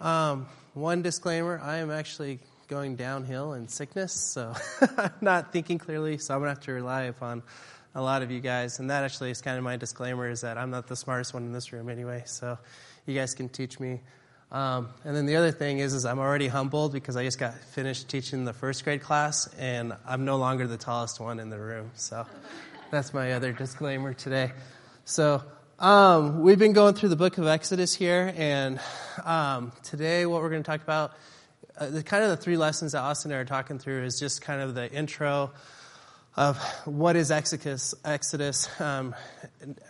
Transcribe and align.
Um, 0.00 0.46
one 0.74 1.02
disclaimer 1.02 1.60
I 1.62 1.76
am 1.76 1.90
actually 1.90 2.40
going 2.68 2.96
downhill 2.96 3.52
in 3.52 3.68
sickness, 3.68 4.12
so 4.12 4.54
I'm 4.98 5.12
not 5.20 5.52
thinking 5.52 5.78
clearly, 5.78 6.18
so 6.18 6.34
I'm 6.34 6.40
going 6.40 6.48
to 6.48 6.54
have 6.54 6.64
to 6.64 6.72
rely 6.72 7.02
upon 7.02 7.42
a 7.94 8.02
lot 8.02 8.22
of 8.22 8.30
you 8.30 8.40
guys. 8.40 8.80
And 8.80 8.90
that 8.90 9.04
actually 9.04 9.30
is 9.30 9.40
kind 9.40 9.56
of 9.56 9.62
my 9.62 9.76
disclaimer 9.76 10.28
is 10.28 10.40
that 10.40 10.58
I'm 10.58 10.70
not 10.70 10.88
the 10.88 10.96
smartest 10.96 11.32
one 11.32 11.44
in 11.44 11.52
this 11.52 11.72
room 11.72 11.88
anyway, 11.88 12.22
so 12.26 12.58
you 13.06 13.14
guys 13.14 13.34
can 13.34 13.48
teach 13.48 13.78
me. 13.78 14.00
Um, 14.50 14.88
and 15.04 15.16
then 15.16 15.26
the 15.26 15.36
other 15.36 15.50
thing 15.50 15.78
is, 15.78 15.94
is 15.94 16.04
I'm 16.04 16.18
already 16.18 16.48
humbled 16.48 16.92
because 16.92 17.16
I 17.16 17.24
just 17.24 17.38
got 17.38 17.54
finished 17.54 18.08
teaching 18.08 18.44
the 18.44 18.52
first 18.52 18.84
grade 18.84 19.02
class, 19.02 19.48
and 19.58 19.94
I'm 20.06 20.24
no 20.24 20.36
longer 20.36 20.66
the 20.66 20.76
tallest 20.76 21.20
one 21.20 21.40
in 21.40 21.50
the 21.50 21.58
room. 21.58 21.90
So 21.94 22.26
that's 22.90 23.14
my 23.14 23.32
other 23.32 23.52
disclaimer 23.52 24.14
today. 24.14 24.52
So 25.04 25.42
um, 25.78 26.42
we've 26.42 26.58
been 26.58 26.72
going 26.72 26.94
through 26.94 27.08
the 27.08 27.16
book 27.16 27.38
of 27.38 27.46
Exodus 27.46 27.94
here, 27.94 28.32
and 28.36 28.78
um, 29.24 29.72
today 29.82 30.24
what 30.24 30.40
we're 30.40 30.50
going 30.50 30.62
to 30.62 30.66
talk 30.66 30.82
about, 30.82 31.12
uh, 31.76 31.88
the 31.88 32.02
kind 32.02 32.22
of 32.22 32.30
the 32.30 32.36
three 32.36 32.56
lessons 32.56 32.92
that 32.92 33.00
Austin 33.00 33.32
and 33.32 33.38
I 33.38 33.40
are 33.42 33.44
talking 33.44 33.78
through 33.78 34.04
is 34.04 34.18
just 34.20 34.40
kind 34.40 34.60
of 34.60 34.74
the 34.74 34.90
intro 34.92 35.50
of 36.36 36.58
what 36.84 37.16
is 37.16 37.30
Exodus. 37.30 37.94
Exodus. 38.04 38.68
Um, 38.80 39.14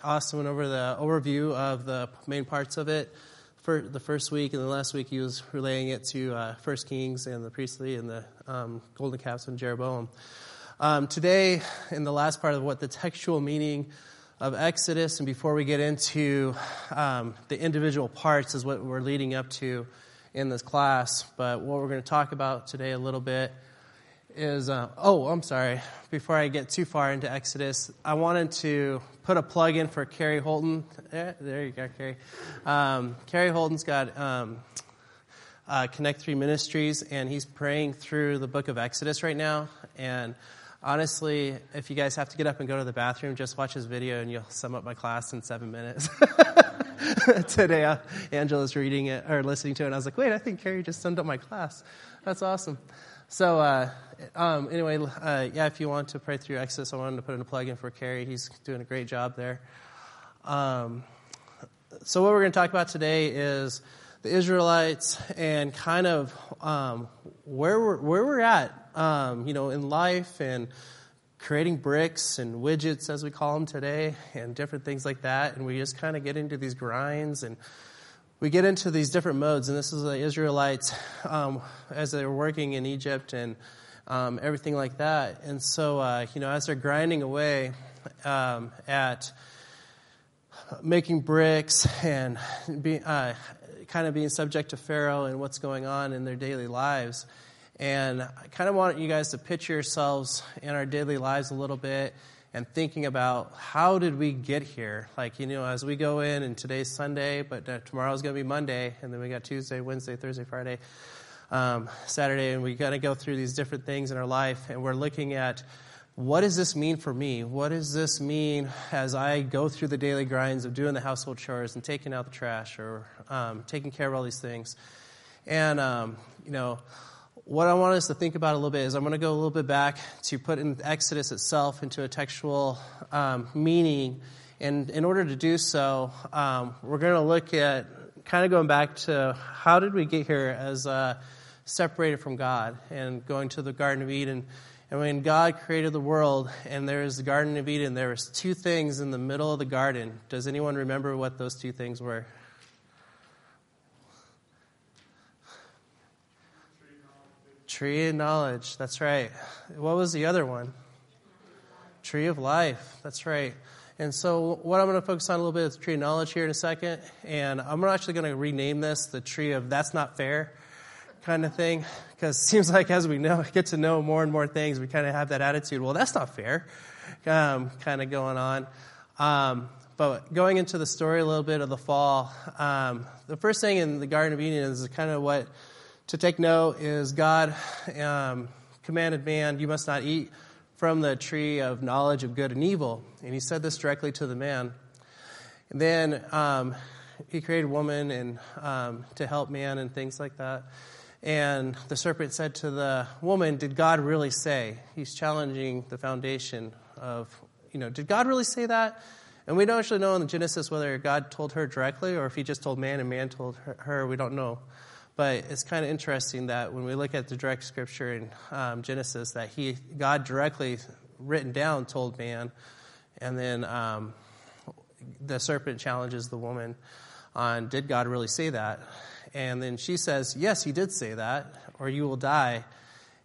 Austin 0.03 0.39
went 0.39 0.49
over 0.49 0.69
the 0.69 0.97
overview 0.99 1.53
of 1.55 1.85
the 1.85 2.09
main 2.27 2.45
parts 2.45 2.77
of 2.77 2.89
it 2.89 3.13
for 3.63 3.81
the 3.81 4.01
first 4.01 4.33
week, 4.33 4.55
and 4.55 4.63
the 4.63 4.67
last 4.67 4.95
week 4.95 5.09
he 5.09 5.21
was 5.21 5.43
relaying 5.53 5.89
it 5.89 6.05
to 6.05 6.35
uh, 6.35 6.55
First 6.57 6.89
Kings 6.89 7.27
and 7.27 7.45
the 7.45 7.51
priestly 7.51 7.97
and 7.97 8.09
the 8.09 8.25
um, 8.47 8.81
golden 8.95 9.19
calves 9.19 9.49
and 9.49 9.59
Jeroboam. 9.59 10.09
Um, 10.81 11.09
today, 11.09 11.61
in 11.91 12.05
the 12.05 12.13
last 12.13 12.41
part 12.41 12.55
of 12.55 12.63
what 12.63 12.81
the 12.81 12.89
textual 12.89 13.41
meaning 13.41 13.93
of 14.41 14.55
Exodus, 14.55 15.21
and 15.21 15.27
before 15.27 15.55
we 15.55 15.65
get 15.65 15.79
into 15.81 16.55
um, 16.91 17.35
the 17.49 17.61
individual 17.61 18.09
parts, 18.09 18.55
is 18.55 18.65
what 18.65 18.85
we're 18.85 19.01
leading 19.01 19.35
up 19.35 19.49
to 19.49 19.87
in 20.33 20.49
this 20.49 20.63
class. 20.63 21.23
But 21.37 21.61
what 21.61 21.79
we're 21.79 21.89
going 21.89 22.03
to 22.03 22.09
talk 22.09 22.33
about 22.33 22.67
today 22.67 22.91
a 22.91 22.99
little 22.99 23.21
bit 23.21 23.53
is 24.35 24.69
uh, 24.69 24.89
oh, 24.99 25.29
I'm 25.29 25.43
sorry. 25.43 25.81
Before 26.11 26.37
I 26.37 26.49
get 26.49 26.69
too 26.69 26.85
far 26.85 27.13
into 27.13 27.31
Exodus, 27.31 27.93
I 28.05 28.15
wanted 28.15 28.51
to 28.53 29.01
put 29.23 29.37
a 29.37 29.43
plug 29.43 29.77
in 29.77 29.87
for 29.87 30.05
Carrie 30.05 30.41
Holton. 30.41 30.85
there 31.11 31.65
you 31.65 31.71
go, 31.71 31.89
Carrie. 31.97 32.17
Um, 32.67 33.15
Carrie 33.27 33.51
Holton's 33.51 33.85
got 33.85 34.19
um, 34.19 34.59
uh, 35.69 35.87
Connect 35.87 36.21
Three 36.21 36.35
Ministries, 36.35 37.03
and 37.03 37.31
he's 37.31 37.45
praying 37.45 37.93
through 37.93 38.39
the 38.39 38.49
book 38.49 38.67
of 38.67 38.79
Exodus 38.79 39.23
right 39.23 39.37
now. 39.37 39.69
And 39.97 40.35
honestly, 40.85 41.57
if 41.73 41.89
you 41.91 41.97
guys 41.97 42.15
have 42.17 42.29
to 42.29 42.37
get 42.37 42.47
up 42.47 42.61
and 42.61 42.69
go 42.69 42.77
to 42.77 42.85
the 42.85 42.93
bathroom, 42.93 43.35
just 43.35 43.57
watch 43.57 43.73
his 43.73 43.87
video, 43.87 44.21
and 44.21 44.31
you'll 44.31 44.45
sum 44.49 44.75
up 44.75 44.85
my 44.85 44.95
class 44.95 45.33
in 45.33 45.43
seven 45.43 45.73
minutes. 45.73 46.09
Today, 47.49 47.85
uh, 47.85 47.97
Angela's 48.31 48.77
reading 48.77 49.07
it 49.07 49.29
or 49.29 49.43
listening 49.43 49.75
to 49.75 49.83
it, 49.85 49.87
and 49.87 49.95
I 49.95 49.99
was 49.99 50.05
like, 50.05 50.19
wait, 50.19 50.33
I 50.33 50.39
think 50.39 50.61
Carrie 50.61 50.83
just 50.83 51.01
summed 51.01 51.19
up 51.19 51.27
my 51.27 51.39
class. 51.39 51.83
That's 52.25 52.43
awesome. 52.43 52.79
So, 53.29 53.59
uh, 53.59 53.91
um, 54.37 54.69
anyway, 54.71 54.99
uh, 54.99 55.49
yeah, 55.53 55.67
if 55.67 55.81
you 55.81 55.89
want 55.89 56.09
to 56.09 56.19
pray 56.19 56.37
through 56.37 56.59
Exodus, 56.59 56.93
I 56.93 56.97
wanted 56.97 57.17
to 57.17 57.23
put 57.23 57.35
in 57.35 57.41
a 57.41 57.45
plug 57.45 57.69
in 57.69 57.77
for 57.77 57.91
Carrie. 57.91 58.27
He's 58.27 58.51
doing 58.65 58.81
a 58.81 58.85
great 58.85 59.09
job 59.09 59.37
there. 59.37 59.61
Um, 60.45 61.03
so, 62.05 62.23
what 62.23 62.33
we're 62.33 62.41
going 62.41 62.53
to 62.53 62.59
talk 62.59 62.71
about 62.71 62.89
today 62.89 63.29
is 63.29 63.81
the 64.23 64.29
Israelites 64.31 65.19
and 65.37 65.73
kind 65.73 66.07
of 66.07 66.35
um, 66.61 67.09
where 67.45 67.81
we're 67.81 67.97
where 67.97 68.25
we're 68.25 68.41
at, 68.41 68.84
um, 68.95 69.47
you 69.47 69.55
know, 69.55 69.71
in 69.71 69.89
life 69.89 70.41
and 70.41 70.69
creating 71.39 71.77
bricks 71.77 72.39
and 72.39 72.63
widgets, 72.63 73.11
as 73.11 73.23
we 73.23 73.31
call 73.31 73.55
them 73.55 73.67
today, 73.67 74.15
and 74.35 74.55
different 74.55 74.85
things 74.85 75.05
like 75.05 75.23
that. 75.23 75.57
And 75.57 75.67
we 75.67 75.79
just 75.79 75.99
kind 75.99 76.17
of 76.17 76.25
get 76.25 76.37
into 76.37 76.57
these 76.57 76.75
grinds 76.75 77.43
and 77.43 77.57
we 78.41 78.51
get 78.51 78.65
into 78.65 78.91
these 78.91 79.11
different 79.11 79.39
modes, 79.39 79.69
and 79.69 79.79
this 79.79 79.93
is 79.93 80.03
the 80.03 80.19
Israelites 80.19 80.93
um, 81.25 81.63
as 81.91 82.11
they're 82.11 82.31
working 82.31 82.75
in 82.75 82.85
Egypt 82.85 83.33
and 83.33 83.57
um, 84.07 84.39
everything 84.43 84.75
like 84.75 84.99
that. 84.99 85.43
And 85.45 85.63
so, 85.63 85.99
uh, 86.01 86.27
you 86.35 86.41
know, 86.41 86.51
as 86.51 86.67
they're 86.67 86.75
grinding 86.75 87.23
away 87.23 87.73
um, 88.25 88.71
at 88.87 89.33
making 90.83 91.21
bricks 91.21 91.87
and 92.05 92.39
uh, 93.07 93.35
kind 93.89 94.07
of 94.07 94.15
being 94.15 94.29
subject 94.29 94.71
to 94.71 94.77
Pharaoh 94.77 95.25
and 95.25 95.41
what's 95.41 95.59
going 95.59 95.87
on 95.87 96.13
in 96.13 96.25
their 96.25 96.37
daily 96.37 96.67
lives. 96.67 97.27
And 97.81 98.23
I 98.23 98.47
kind 98.53 98.71
of 98.71 98.77
want 98.77 98.99
you 98.99 99.09
guys 99.09 99.31
to 99.31 99.39
picture 99.39 99.73
yourselves 99.73 100.45
in 100.63 100.71
our 100.71 100.87
daily 100.87 101.19
lives 101.19 101.51
a 101.51 101.55
little 101.55 101.77
bit 101.77 102.15
and 102.53 102.69
thinking 102.69 103.05
about 103.05 103.53
how 103.59 103.99
did 103.99 104.17
we 104.17 104.31
get 104.31 104.63
here? 104.63 105.09
Like, 105.17 105.41
you 105.41 105.47
know, 105.49 105.65
as 105.65 105.85
we 105.85 105.97
go 105.97 106.21
in, 106.21 106.45
and 106.45 106.57
today's 106.57 106.95
Sunday, 106.95 107.43
but 107.43 107.85
tomorrow's 107.87 108.23
going 108.23 108.33
to 108.33 108.39
be 108.39 108.47
Monday, 108.47 108.95
and 109.03 109.13
then 109.13 109.21
we 109.21 109.29
got 109.29 109.43
Tuesday, 109.43 109.81
Wednesday, 109.81 110.15
Thursday, 110.15 110.45
Friday, 110.45 110.79
um, 111.51 111.91
Saturday, 112.07 112.53
and 112.53 112.63
we 112.63 112.77
got 112.77 112.91
to 112.91 112.99
go 112.99 113.13
through 113.13 113.37
these 113.37 113.55
different 113.55 113.85
things 113.85 114.13
in 114.13 114.17
our 114.17 114.27
life, 114.27 114.71
and 114.71 114.85
we're 114.85 114.95
looking 114.95 115.35
at 115.35 115.65
what 116.15 116.43
does 116.43 116.55
this 116.55 116.77
mean 116.77 116.97
for 116.97 117.13
me? 117.13 117.43
What 117.43 117.71
does 117.71 117.93
this 117.93 118.21
mean 118.21 118.71
as 118.93 119.17
I 119.17 119.43
go 119.43 119.69
through 119.69 119.89
the 119.89 119.99
daily 119.99 120.25
grinds 120.25 120.65
of 120.65 120.75
doing 120.75 120.95
the 120.95 121.01
household 121.01 121.39
chores 121.39 121.75
and 121.75 121.83
taking 121.83 122.15
out 122.15 122.27
the 122.27 122.31
trash 122.31 122.79
or 122.79 123.05
um, 123.29 123.65
taking 123.67 123.91
care 123.91 124.07
of 124.07 124.15
all 124.15 124.23
these 124.23 124.39
things? 124.39 124.77
And, 125.45 125.81
um, 125.81 126.17
you 126.45 126.53
know, 126.53 126.79
what 127.47 127.67
I 127.67 127.75
want 127.75 127.95
us 127.95 128.07
to 128.07 128.15
think 128.15 128.37
about 128.37 128.55
a 128.55 128.57
little 128.57 128.71
bit 128.71 128.87
is 128.87 128.95
I'm 128.95 129.03
going 129.03 129.13
to 129.13 129.19
go 129.19 129.31
a 129.31 129.35
little 129.35 129.51
bit 129.51 129.67
back 129.67 129.99
to 130.25 130.39
put 130.39 130.59
in 130.59 130.79
Exodus 130.83 131.31
itself 131.31 131.83
into 131.83 132.03
a 132.03 132.09
textual 132.09 132.79
um, 133.13 133.49
meaning. 133.55 134.23
And 134.61 134.89
in 134.89 135.05
order 135.05 135.27
to 135.27 135.37
do 135.37 135.59
so, 135.59 136.11
um, 136.33 136.75
we're 136.83 136.99
going 136.99 137.15
to 137.15 137.21
look 137.21 137.53
at 137.53 137.87
kind 138.25 138.47
of 138.47 138.51
going 138.51 138.67
back 138.67 138.97
to 138.97 139.37
how 139.39 139.79
did 139.79 139.93
we 139.93 140.07
get 140.07 140.27
here 140.27 140.57
as 140.59 140.87
uh, 140.87 141.19
separated 141.67 142.21
from 142.21 142.37
God 142.37 142.79
and 142.91 143.25
going 143.27 143.51
to 143.51 143.63
the 143.63 143.75
Garden 143.75 144.03
of 144.03 144.11
Eden. 144.11 144.47
And 144.91 145.01
when 145.01 145.21
God 145.21 145.57
created 145.67 145.93
the 145.93 146.01
world 146.01 146.51
and 146.65 146.89
there 146.89 147.03
is 147.03 147.19
the 147.19 147.25
Garden 147.25 147.59
of 147.59 147.69
Eden, 147.69 147.93
there 147.93 148.09
was 148.09 148.31
two 148.31 148.55
things 148.55 149.01
in 149.01 149.11
the 149.11 149.19
middle 149.19 149.53
of 149.53 149.59
the 149.59 149.67
garden. 149.67 150.19
Does 150.31 150.47
anyone 150.47 150.77
remember 150.77 151.15
what 151.15 151.37
those 151.37 151.57
two 151.57 151.73
things 151.73 152.01
were? 152.01 152.27
Tree 157.75 158.07
of 158.07 158.15
knowledge. 158.15 158.77
That's 158.77 159.01
right. 159.01 159.33
What 159.77 159.97
was 159.97 160.13
the 160.13 160.27
other 160.27 160.47
one? 160.47 160.73
Tree 162.05 162.27
of 162.27 162.39
life. 162.39 162.99
That's 163.03 163.27
right. 163.27 163.53
And 163.99 164.15
so, 164.15 164.61
what 164.63 164.79
I'm 164.79 164.87
going 164.87 165.01
to 165.01 165.05
focus 165.05 165.29
on 165.29 165.35
a 165.35 165.39
little 165.39 165.51
bit 165.51 165.65
is 165.65 165.77
tree 165.77 165.95
of 165.95 166.01
knowledge 166.01 166.33
here 166.33 166.45
in 166.45 166.51
a 166.51 166.55
second. 166.55 167.03
And 167.25 167.61
I'm 167.61 167.83
actually 167.83 168.15
going 168.15 168.31
to 168.31 168.37
rename 168.37 168.81
this 168.81 169.07
the 169.07 169.21
tree 169.21 169.51
of 169.51 169.71
that's 169.71 169.93
not 169.93 170.17
fair 170.17 170.53
kind 171.25 171.45
of 171.45 171.57
thing. 171.57 171.85
Because 172.15 172.37
it 172.37 172.45
seems 172.45 172.71
like 172.71 172.93
as 172.93 173.09
we 173.09 173.19
know, 173.19 173.45
get 173.53 173.67
to 173.67 173.77
know 173.77 174.01
more 174.03 174.23
and 174.23 174.31
more 174.31 174.47
things, 174.47 174.79
we 174.79 174.87
kind 174.87 175.09
of 175.09 175.13
have 175.13 175.31
that 175.31 175.41
attitude, 175.41 175.81
well, 175.81 175.95
that's 175.95 176.15
not 176.15 176.37
fair, 176.37 176.69
um, 177.27 177.73
kind 177.81 178.01
of 178.01 178.09
going 178.09 178.37
on. 178.37 178.69
Um, 179.19 179.69
but 179.97 180.33
going 180.33 180.59
into 180.59 180.79
the 180.79 180.87
story 180.87 181.23
a 181.23 181.25
little 181.25 181.43
bit 181.43 181.61
of 181.61 181.71
the 181.71 181.77
fall, 181.77 182.33
um, 182.57 183.05
the 183.27 183.37
first 183.37 183.61
thing 183.61 183.79
in 183.79 183.99
the 183.99 184.07
Garden 184.07 184.33
of 184.33 184.41
Eden 184.41 184.63
is 184.63 184.87
kind 184.95 185.11
of 185.11 185.23
what 185.23 185.49
to 186.09 186.19
take 186.19 186.39
note 186.39 186.81
is 186.81 187.13
God 187.13 187.55
um, 187.99 188.49
commanded 188.83 189.25
man, 189.25 189.59
You 189.59 189.69
must 189.69 189.87
not 189.87 190.03
eat 190.03 190.31
from 190.77 191.01
the 191.01 191.17
tree 191.17 191.61
of 191.61 191.83
knowledge 191.83 192.25
of 192.25 192.35
good 192.35 192.53
and 192.53 192.63
evil. 192.63 193.03
And 193.23 193.33
he 193.33 193.41
said 193.41 193.63
this 193.63 193.79
directly 193.79 194.13
to 194.13 194.27
the 194.27 194.35
man. 194.35 194.75
And 195.71 195.81
then 195.81 196.23
um, 196.31 196.75
he 197.29 197.41
created 197.41 197.67
woman 197.67 198.11
and 198.11 198.39
um, 198.61 199.07
to 199.15 199.27
help 199.27 199.49
man 199.49 199.79
and 199.79 199.93
things 199.95 200.21
like 200.21 200.37
that. 200.37 200.65
And 201.23 201.75
the 201.89 201.97
serpent 201.97 202.35
said 202.35 202.55
to 202.57 202.71
the 202.71 203.07
woman, 203.23 203.57
Did 203.57 203.75
God 203.75 204.01
really 204.01 204.31
say? 204.31 204.77
He's 204.95 205.15
challenging 205.15 205.87
the 205.89 205.97
foundation 205.97 206.75
of, 206.99 207.35
you 207.73 207.81
know, 207.81 207.89
did 207.89 208.09
God 208.09 208.27
really 208.27 208.45
say 208.45 208.67
that? 208.67 209.03
And 209.47 209.57
we 209.57 209.65
don't 209.65 209.79
actually 209.79 210.01
know 210.01 210.15
in 210.15 210.21
the 210.21 210.27
Genesis 210.27 210.71
whether 210.71 210.99
God 210.99 211.31
told 211.31 211.53
her 211.55 211.67
directly 211.67 212.15
or 212.15 212.27
if 212.27 212.35
he 212.35 212.43
just 212.43 212.63
told 212.63 212.79
man 212.79 213.01
and 213.01 213.09
man 213.09 213.31
told 213.31 213.57
her. 213.79 214.07
We 214.07 214.17
don't 214.17 214.35
know. 214.35 214.59
But 215.17 215.45
it's 215.49 215.63
kind 215.63 215.85
of 215.85 215.91
interesting 215.91 216.49
that 216.49 216.73
when 216.73 216.85
we 216.85 216.95
look 216.97 217.15
at 217.15 217.29
the 217.29 217.37
direct 217.37 217.63
scripture 217.65 218.15
in 218.15 218.31
um, 218.51 218.83
Genesis, 218.83 219.33
that 219.33 219.51
he 219.51 219.77
God 219.97 220.25
directly 220.25 220.79
written 221.19 221.53
down 221.53 221.87
told 221.87 222.19
man, 222.19 222.51
and 223.19 223.39
then 223.39 223.65
um, 223.65 224.13
the 225.25 225.39
serpent 225.39 225.79
challenges 225.79 226.29
the 226.29 226.39
woman 226.39 226.75
on 227.35 227.69
did 227.69 227.87
God 227.89 228.07
really 228.09 228.27
say 228.27 228.51
that? 228.51 228.81
And 229.35 229.63
then 229.63 229.77
she 229.77 229.97
says, 229.97 230.37
yes, 230.39 230.63
he 230.63 230.73
did 230.73 230.93
say 230.93 231.15
that, 231.15 231.47
or 231.79 231.89
you 231.89 232.05
will 232.05 232.17
die. 232.17 232.65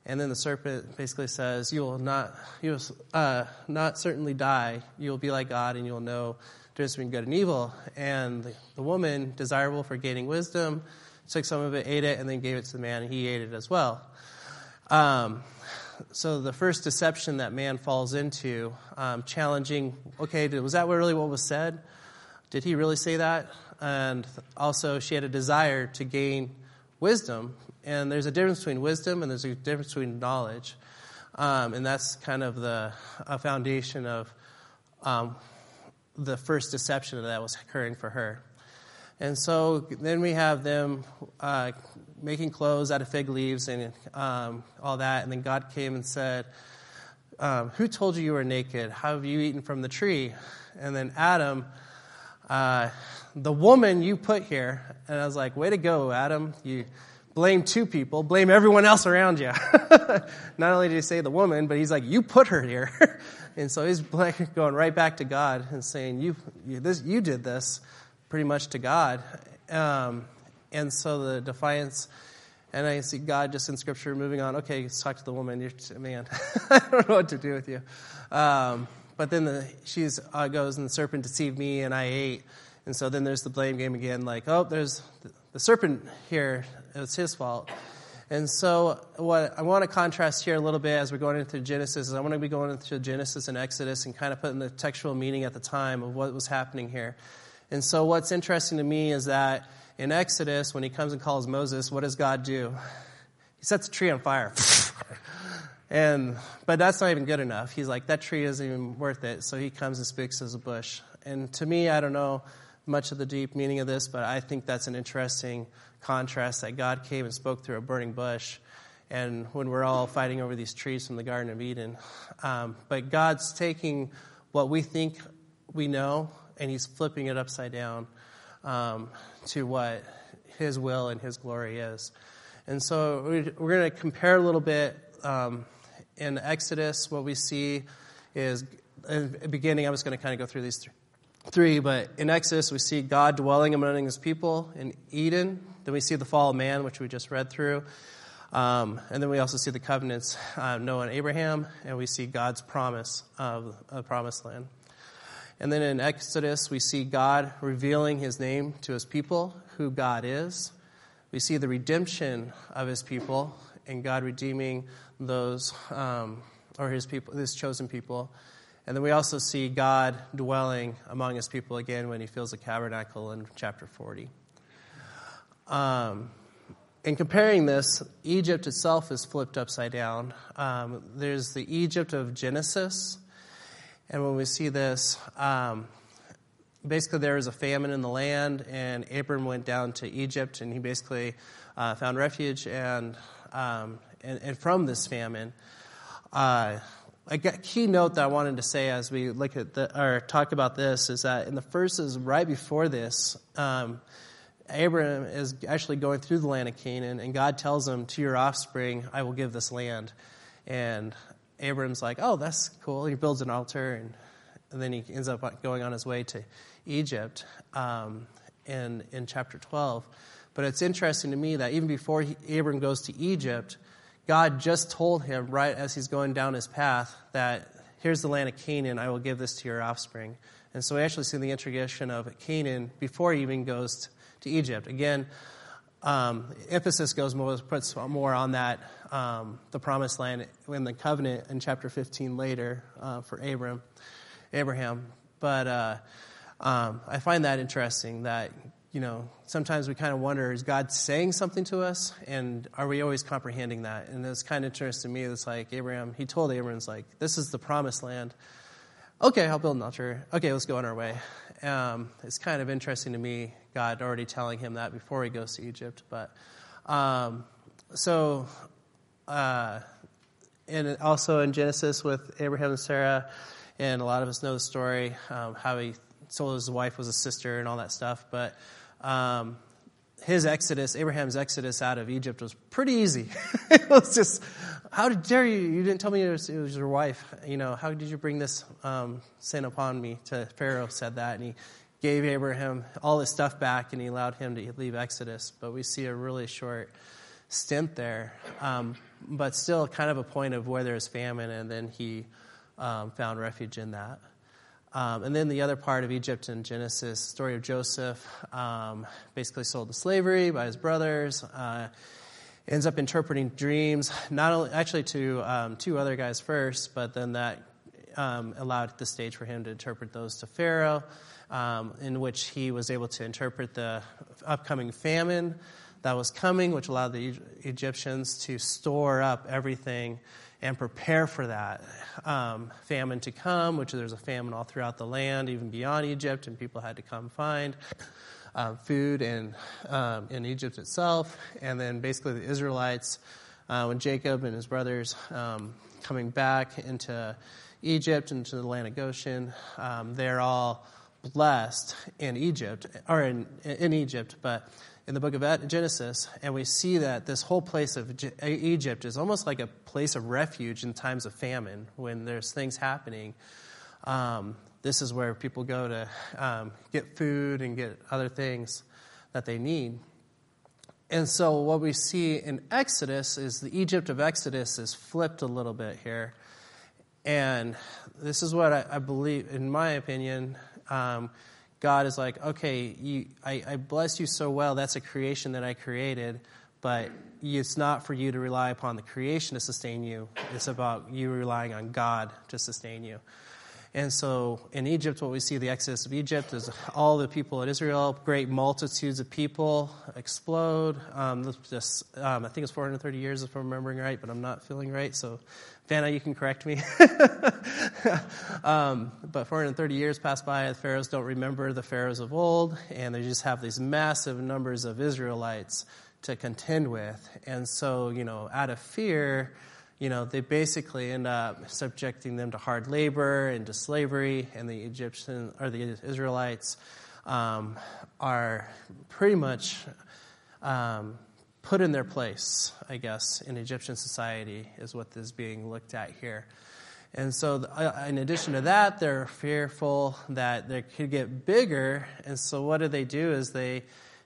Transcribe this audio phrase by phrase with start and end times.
[0.06, 2.82] And then the serpent basically says, you will not, you will
[3.14, 4.82] uh, not certainly die.
[4.98, 6.38] You will be like God, and you will know
[6.74, 7.74] difference between good and evil.
[7.96, 10.84] And the, the woman, desirable for gaining wisdom,
[11.30, 13.28] took some of it, ate it, and then gave it to the man, and he
[13.28, 14.02] ate it as well.
[14.90, 15.44] Um,
[16.12, 21.30] so the first deception that man falls into, um, challenging, okay, was that really what
[21.30, 21.80] was said?
[22.50, 23.48] Did he really say that?
[23.80, 24.26] And
[24.58, 26.56] also, she had a desire to gain
[27.00, 27.56] wisdom.
[27.84, 30.76] And there's a difference between wisdom and there's a difference between knowledge.
[31.36, 32.94] Um, and that's kind of the
[33.40, 34.34] foundation of
[35.04, 35.36] um,
[36.18, 38.44] the first deception that was occurring for her.
[39.20, 41.04] And so then we have them
[41.40, 41.74] uh,
[42.22, 45.24] making clothes out of fig leaves and um, all that.
[45.24, 46.46] And then God came and said,
[47.38, 48.92] um, Who told you you were naked?
[48.92, 50.34] How have you eaten from the tree?
[50.80, 51.66] And then Adam,
[52.50, 52.90] uh,
[53.36, 54.96] the woman you put here.
[55.08, 56.54] And I was like, Way to go, Adam.
[56.64, 56.86] You
[57.34, 59.52] blame two people, blame everyone else around you.
[60.58, 63.20] Not only did he say the woman, but he's like, You put her here.
[63.58, 64.00] and so he's
[64.56, 66.36] going right back to God and saying, You,
[66.66, 67.82] you, this, you did this
[68.30, 69.24] pretty much to God.
[69.70, 70.26] Um,
[70.72, 72.08] and so the defiance,
[72.72, 74.58] and I see God just in Scripture moving on.
[74.58, 75.60] Okay, let's talk to the woman.
[75.60, 76.28] You're, a man,
[76.70, 77.82] I don't know what to do with you.
[78.32, 78.88] Um,
[79.18, 82.44] but then the, she uh, goes, and the serpent deceived me, and I ate.
[82.86, 86.66] And so then there's the blame game again, like, oh, there's the, the serpent here.
[86.96, 87.70] It's his fault.
[88.32, 91.60] And so, what I want to contrast here a little bit as we're going into
[91.60, 94.60] Genesis is I want to be going into Genesis and Exodus and kind of putting
[94.60, 97.16] the textual meaning at the time of what was happening here.
[97.72, 101.46] And so, what's interesting to me is that in Exodus, when he comes and calls
[101.46, 102.74] Moses, what does God do?
[103.60, 104.54] He sets a tree on fire.
[105.90, 107.74] and but that's not even good enough.
[107.74, 109.44] He's like, that tree isn't even worth it.
[109.44, 111.02] So he comes and speaks as a bush.
[111.26, 112.44] And to me, I don't know
[112.86, 115.68] much of the deep meaning of this, but I think that's an interesting
[116.02, 118.58] contrast that God came and spoke through a burning bush.
[119.12, 121.98] And when we're all fighting over these trees from the Garden of Eden.
[122.42, 124.12] Um, but God's taking
[124.52, 125.20] what we think
[125.74, 128.08] we know and he's flipping it upside down
[128.64, 129.10] um,
[129.48, 130.04] to what
[130.58, 132.12] his will and his glory is.
[132.68, 133.24] And so
[133.58, 134.96] we're going to compare a little bit.
[135.24, 135.66] Um,
[136.18, 137.84] in Exodus, what we see
[138.36, 138.64] is,
[139.50, 140.94] beginning, I was going to kind of go through these three,
[141.46, 145.66] three, but in Exodus, we see God dwelling among his people in Eden.
[145.86, 147.84] Then we see the fall of man, which we just read through.
[148.52, 152.26] Um, and then we also see the covenants, uh, Noah and Abraham, and we see
[152.26, 154.68] God's promise of a promised land.
[155.60, 160.24] And then in Exodus, we see God revealing his name to his people, who God
[160.24, 160.72] is.
[161.32, 164.88] We see the redemption of his people and God redeeming
[165.20, 166.42] those, um,
[166.78, 168.32] or his people, his chosen people.
[168.88, 172.58] And then we also see God dwelling among his people again when he fills the
[172.58, 174.30] tabernacle in chapter 40.
[175.68, 176.32] Um,
[177.04, 180.34] in comparing this, Egypt itself is flipped upside down.
[180.56, 183.18] Um, there's the Egypt of Genesis,
[184.10, 185.88] and when we see this, um,
[186.88, 190.74] basically there was a famine in the land, and Abram went down to Egypt, and
[190.74, 191.36] he basically
[191.78, 192.66] uh, found refuge.
[192.66, 193.16] And,
[193.54, 195.54] um, and, and, from this famine,
[196.34, 196.80] uh,
[197.28, 200.52] a key note that I wanted to say as we look at the, or talk
[200.54, 204.02] about this is that in the verses right before this, um,
[204.72, 208.36] Abraham is actually going through the land of Canaan, and God tells him, "To your
[208.36, 210.12] offspring, I will give this land."
[210.66, 211.14] And
[211.60, 213.06] Abram's like, oh, that's cool.
[213.06, 214.14] He builds an altar, and,
[214.72, 216.44] and then he ends up going on his way to
[216.86, 218.28] Egypt um,
[218.66, 220.06] in, in chapter 12.
[220.54, 223.78] But it's interesting to me that even before he, Abram goes to Egypt,
[224.28, 227.68] God just told him, right as he's going down his path, that
[228.00, 230.38] here's the land of Canaan, I will give this to your offspring.
[230.74, 234.10] And so we actually see the introduction of Canaan before he even goes
[234.42, 234.88] to Egypt.
[234.88, 235.28] Again,
[236.02, 238.80] um, emphasis goes more, puts more on that,
[239.12, 243.82] um, the promised land in the covenant in chapter 15 later uh, for Abram,
[244.54, 245.08] Abraham.
[245.40, 245.98] But uh,
[246.60, 248.52] um, I find that interesting that,
[248.92, 252.14] you know, sometimes we kind of wonder, is God saying something to us?
[252.28, 254.10] And are we always comprehending that?
[254.10, 255.24] And it's kind of interesting to me.
[255.24, 258.34] It's like Abraham, he told Abraham, like, this is the promised land.
[259.22, 260.26] Okay, I'll build an altar.
[260.34, 261.14] Okay, let's go on our way.
[261.62, 265.56] Um, it's kind of interesting to me, God already telling him that before he goes
[265.56, 266.04] to Egypt.
[266.10, 266.32] But
[266.86, 267.46] um,
[267.94, 268.48] so,
[269.28, 269.80] uh,
[270.68, 273.30] and also in Genesis with Abraham and Sarah,
[273.78, 275.94] and a lot of us know the story um, how he
[276.36, 278.26] told his wife was a sister and all that stuff.
[278.30, 278.56] But
[279.02, 279.58] um,
[280.26, 283.28] his exodus, Abraham's exodus out of Egypt, was pretty easy.
[283.72, 284.44] it was just,
[284.92, 285.60] how dare you?
[285.60, 287.24] You didn't tell me it was, it was your wife.
[287.48, 290.20] You know, how did you bring this um, sin upon me?
[290.26, 291.56] To Pharaoh said that, and he
[292.02, 295.52] gave Abraham all his stuff back, and he allowed him to leave Exodus.
[295.60, 296.90] But we see a really short
[297.50, 298.96] stint there, um,
[299.28, 302.26] but still kind of a point of where there's famine, and then he
[302.78, 304.20] um, found refuge in that.
[304.92, 309.64] Um, and then the other part of Egypt in Genesis, story of Joseph, um, basically
[309.64, 311.90] sold to slavery by his brothers, uh,
[312.68, 317.34] ends up interpreting dreams, not only actually to um, two other guys first, but then
[317.34, 317.62] that
[318.18, 321.04] um, allowed the stage for him to interpret those to Pharaoh,
[321.50, 324.02] um, in which he was able to interpret the
[324.46, 325.56] upcoming famine
[326.02, 330.20] that was coming, which allowed the Egyptians to store up everything
[330.62, 331.82] and prepare for that
[332.26, 336.48] um, famine to come, which there's a famine all throughout the land, even beyond Egypt,
[336.48, 337.76] and people had to come find
[338.56, 339.56] uh, food in,
[339.88, 341.38] um, in Egypt itself.
[341.62, 343.20] And then basically the Israelites,
[343.70, 347.36] uh, when Jacob and his brothers um, coming back into
[347.82, 350.86] Egypt, into the land of Goshen, um, they're all
[351.22, 354.70] blessed in Egypt, or in, in Egypt, but
[355.08, 359.18] in the book of Genesis, and we see that this whole place of Egypt is
[359.18, 363.34] almost like a place of refuge in times of famine when there's things happening.
[364.04, 368.84] Um, this is where people go to um, get food and get other things
[369.34, 370.00] that they need.
[371.10, 375.48] And so, what we see in Exodus is the Egypt of Exodus is flipped a
[375.48, 376.36] little bit here.
[377.26, 377.76] And
[378.22, 380.56] this is what I, I believe, in my opinion,
[380.90, 381.30] um,
[381.80, 384.76] God is like, okay, you, I, I bless you so well.
[384.76, 386.42] That's a creation that I created,
[386.82, 387.10] but
[387.42, 390.28] it's not for you to rely upon the creation to sustain you.
[390.54, 393.20] It's about you relying on God to sustain you.
[393.94, 397.64] And so in Egypt, what we see the exodus of Egypt is all the people
[397.64, 400.96] in Israel, great multitudes of people explode.
[401.14, 401.56] Um,
[402.18, 405.16] um, I think it's 430 years if I'm remembering right, but I'm not feeling right.
[405.16, 405.40] So,
[405.90, 406.80] Vanna, you can correct me.
[408.64, 413.16] um, but 430 years pass by, the pharaohs don't remember the pharaohs of old, and
[413.16, 415.88] they just have these massive numbers of Israelites
[416.22, 417.28] to contend with.
[417.48, 419.56] And so, you know, out of fear,
[419.98, 424.70] you know, they basically end up subjecting them to hard labor and to slavery, and
[424.70, 426.78] the Egyptian or the Israelites
[427.26, 427.80] um,
[428.20, 428.70] are
[429.08, 429.76] pretty much
[430.62, 431.18] um,
[431.62, 436.12] put in their place, I guess, in Egyptian society, is what is being looked at
[436.22, 436.46] here.
[437.14, 442.08] And so, uh, in addition to that, they're fearful that they could get bigger.
[442.26, 443.32] And so, what do they do?
[443.32, 443.84] Is they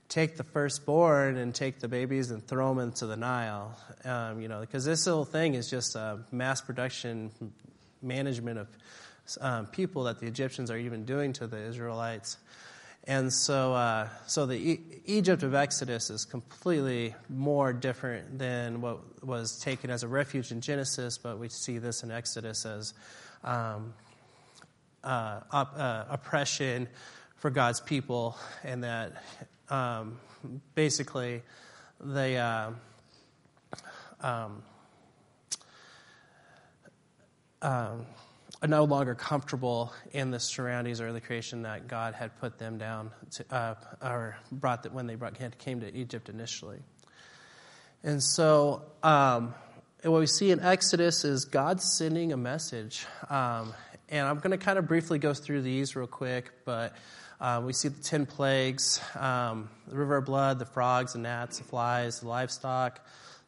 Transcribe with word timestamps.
take 0.10 0.38
the 0.38 0.44
firstborn 0.44 1.38
and 1.38 1.56
take 1.56 1.80
the 1.80 1.88
babies 1.88 2.30
and 2.30 2.46
throw 2.46 2.70
them 2.70 2.80
into 2.80 3.06
the 3.06 3.16
Nile. 3.18 3.76
Um, 4.04 4.42
you 4.42 4.48
know, 4.48 4.60
because 4.60 4.86
this 4.86 5.06
whole 5.06 5.26
thing 5.26 5.56
is 5.56 5.70
just 5.70 5.96
a 5.96 6.20
mass 6.32 6.62
production 6.62 7.32
management 8.02 8.60
of 8.60 8.68
um, 9.40 9.66
people 9.68 10.04
that 10.04 10.20
the 10.20 10.28
Egyptians 10.28 10.70
are 10.70 10.78
even 10.78 11.06
doing 11.06 11.34
to 11.34 11.48
the 11.48 11.58
Israelites. 11.58 12.38
And 13.06 13.34
so, 13.34 13.74
uh, 13.74 14.08
so 14.28 14.46
the 14.46 14.56
e- 14.56 14.82
Egypt 15.06 15.44
of 15.44 15.54
Exodus 15.54 16.10
is 16.10 16.24
completely 16.24 17.14
more 17.30 17.74
different 17.74 18.40
than 18.40 18.80
what 18.80 19.24
was 19.24 19.60
taken 19.60 19.90
as 19.90 20.04
a 20.04 20.08
refuge 20.08 20.52
in 20.52 20.62
Genesis, 20.62 21.18
but 21.18 21.38
we 21.38 21.50
see 21.50 21.80
this 21.80 22.04
in 22.04 22.12
Exodus 22.12 22.66
as 22.66 22.94
um, 23.44 23.94
uh, 25.04 25.42
op- 25.52 25.78
uh, 25.78 26.06
oppression 26.10 26.88
for 27.36 27.50
God's 27.50 27.82
people, 27.82 28.38
and 28.64 28.86
that 28.86 29.22
um, 29.70 30.18
basically 30.74 31.42
they 32.00 32.38
uh, 32.38 32.72
um, 34.22 34.64
um, 37.62 38.06
no 38.68 38.86
longer 38.86 39.16
comfortable 39.16 39.94
in 40.12 40.32
the 40.32 40.40
surroundings 40.40 41.02
or 41.02 41.12
the 41.12 41.22
creation 41.22 41.64
that 41.64 41.88
God 41.88 42.14
had 42.14 42.40
put 42.40 42.58
them 42.58 42.78
down 42.78 43.12
to, 43.32 43.46
uh, 43.56 43.76
or 44.02 44.38
brought 44.52 44.84
that 44.84 44.94
when 44.94 45.08
they 45.08 45.16
brought, 45.16 45.38
came 45.58 45.82
to 45.82 45.96
Egypt 45.96 46.30
initially. 46.30 46.80
And 48.04 48.22
so, 48.22 48.84
um, 49.02 49.54
what 50.04 50.20
we 50.20 50.28
see 50.28 50.52
in 50.52 50.60
Exodus 50.60 51.24
is 51.24 51.46
God 51.46 51.82
sending 51.82 52.34
a 52.34 52.38
message. 52.38 53.06
Um, 53.30 53.74
and 54.10 54.28
I'm 54.28 54.40
going 54.40 54.52
to 54.52 54.58
kind 54.58 54.78
of 54.78 54.88
briefly 54.88 55.18
go 55.18 55.34
through 55.34 55.62
these 55.62 55.96
real 55.96 56.08
quick, 56.08 56.52
but 56.66 56.94
uh, 57.40 57.62
we 57.66 57.74
see 57.74 57.88
the 57.88 58.04
10 58.04 58.26
plagues 58.26 59.02
um, 59.18 59.70
the 59.88 59.96
river 59.96 60.18
of 60.18 60.26
blood, 60.26 60.60
the 60.60 60.66
frogs, 60.66 61.14
the 61.14 61.20
gnats, 61.20 61.58
the 61.58 61.64
flies, 61.64 62.20
the 62.20 62.28
livestock, 62.28 63.00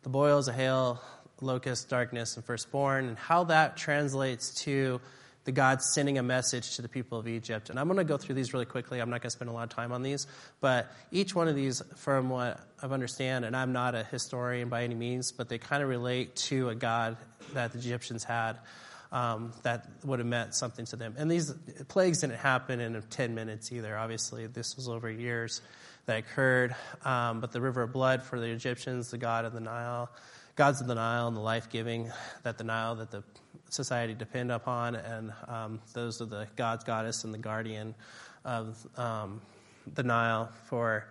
the 0.04 0.10
boils, 0.10 0.46
the 0.46 0.54
hail, 0.54 1.02
locust, 1.42 1.90
darkness, 1.90 2.36
and 2.36 2.46
firstborn, 2.46 3.06
and 3.06 3.18
how 3.18 3.46
that 3.46 3.78
translates 3.78 4.64
to 4.64 5.02
the 5.46 5.52
God 5.52 5.82
sending 5.82 6.18
a 6.18 6.24
message 6.24 6.76
to 6.76 6.82
the 6.82 6.90
people 6.90 7.20
of 7.20 7.28
Egypt. 7.28 7.70
And 7.70 7.80
I'm 7.80 7.88
going 7.88 7.98
to 7.98 8.04
go 8.04 8.18
through 8.18 8.36
these 8.36 8.52
really 8.54 8.66
quickly. 8.66 9.00
I'm 9.00 9.12
not 9.12 9.22
going 9.22 9.30
to 9.30 9.36
spend 9.36 9.50
a 9.50 9.54
lot 9.54 9.64
of 9.64 9.70
time 9.70 9.92
on 9.92 10.02
these, 10.02 10.26
but 10.60 10.92
each 11.12 11.36
one 11.36 11.48
of 11.48 11.56
these, 11.56 11.84
from 11.98 12.30
what 12.30 12.60
I 12.82 12.88
understand, 12.88 13.46
and 13.46 13.56
I'm 13.56 13.72
not 13.72 13.94
a 13.94 14.04
historian 14.04 14.70
by 14.70 14.84
any 14.84 14.96
means, 14.96 15.32
but 15.32 15.48
they 15.48 15.60
kind 15.60 15.84
of 15.84 15.90
relate 15.90 16.36
to 16.36 16.70
a 16.70 16.76
God 16.76 17.18
that 17.54 17.74
the 17.74 17.78
Egyptians 17.78 18.24
had 18.24 18.58
um, 19.12 19.54
that 19.62 19.88
would 20.04 20.20
have 20.20 20.28
meant 20.28 20.56
something 20.56 20.86
to 20.88 20.96
them. 20.96 21.14
And 21.18 21.30
these 21.30 21.54
plagues 21.88 22.22
didn't 22.22 22.38
happen 22.38 22.80
in 22.80 23.00
10 23.02 23.36
minutes 23.36 23.72
either. 23.72 23.96
Obviously, 23.98 24.48
this 24.48 24.76
was 24.76 24.90
over 24.90 25.10
years 25.12 25.62
that 26.08 26.18
occurred. 26.18 26.76
Um, 27.04 27.40
but 27.40 27.52
the 27.52 27.62
river 27.62 27.84
of 27.84 27.94
blood 27.94 28.24
for 28.24 28.40
the 28.40 28.48
Egyptians, 28.48 29.12
the 29.12 29.18
god 29.18 29.46
of 29.46 29.54
the 29.54 29.60
Nile, 29.60 30.10
gods 30.56 30.80
of 30.80 30.88
the 30.88 30.96
Nile, 30.96 31.28
and 31.28 31.36
the 31.36 31.42
life 31.42 31.70
giving 31.70 32.12
that 32.44 32.58
the 32.58 32.64
Nile, 32.64 32.96
that 32.96 33.12
the 33.12 33.24
society 33.70 34.14
depend 34.14 34.52
upon, 34.52 34.96
and 34.96 35.34
um, 35.48 35.82
those 35.94 36.22
are 36.22 36.26
the 36.26 36.48
gods, 36.56 36.84
goddess, 36.84 37.26
and 37.26 37.34
the 37.34 37.38
guardian 37.38 37.94
of 38.46 38.78
um, 38.98 39.42
the 39.94 40.04
Nile 40.04 40.50
for 40.68 41.08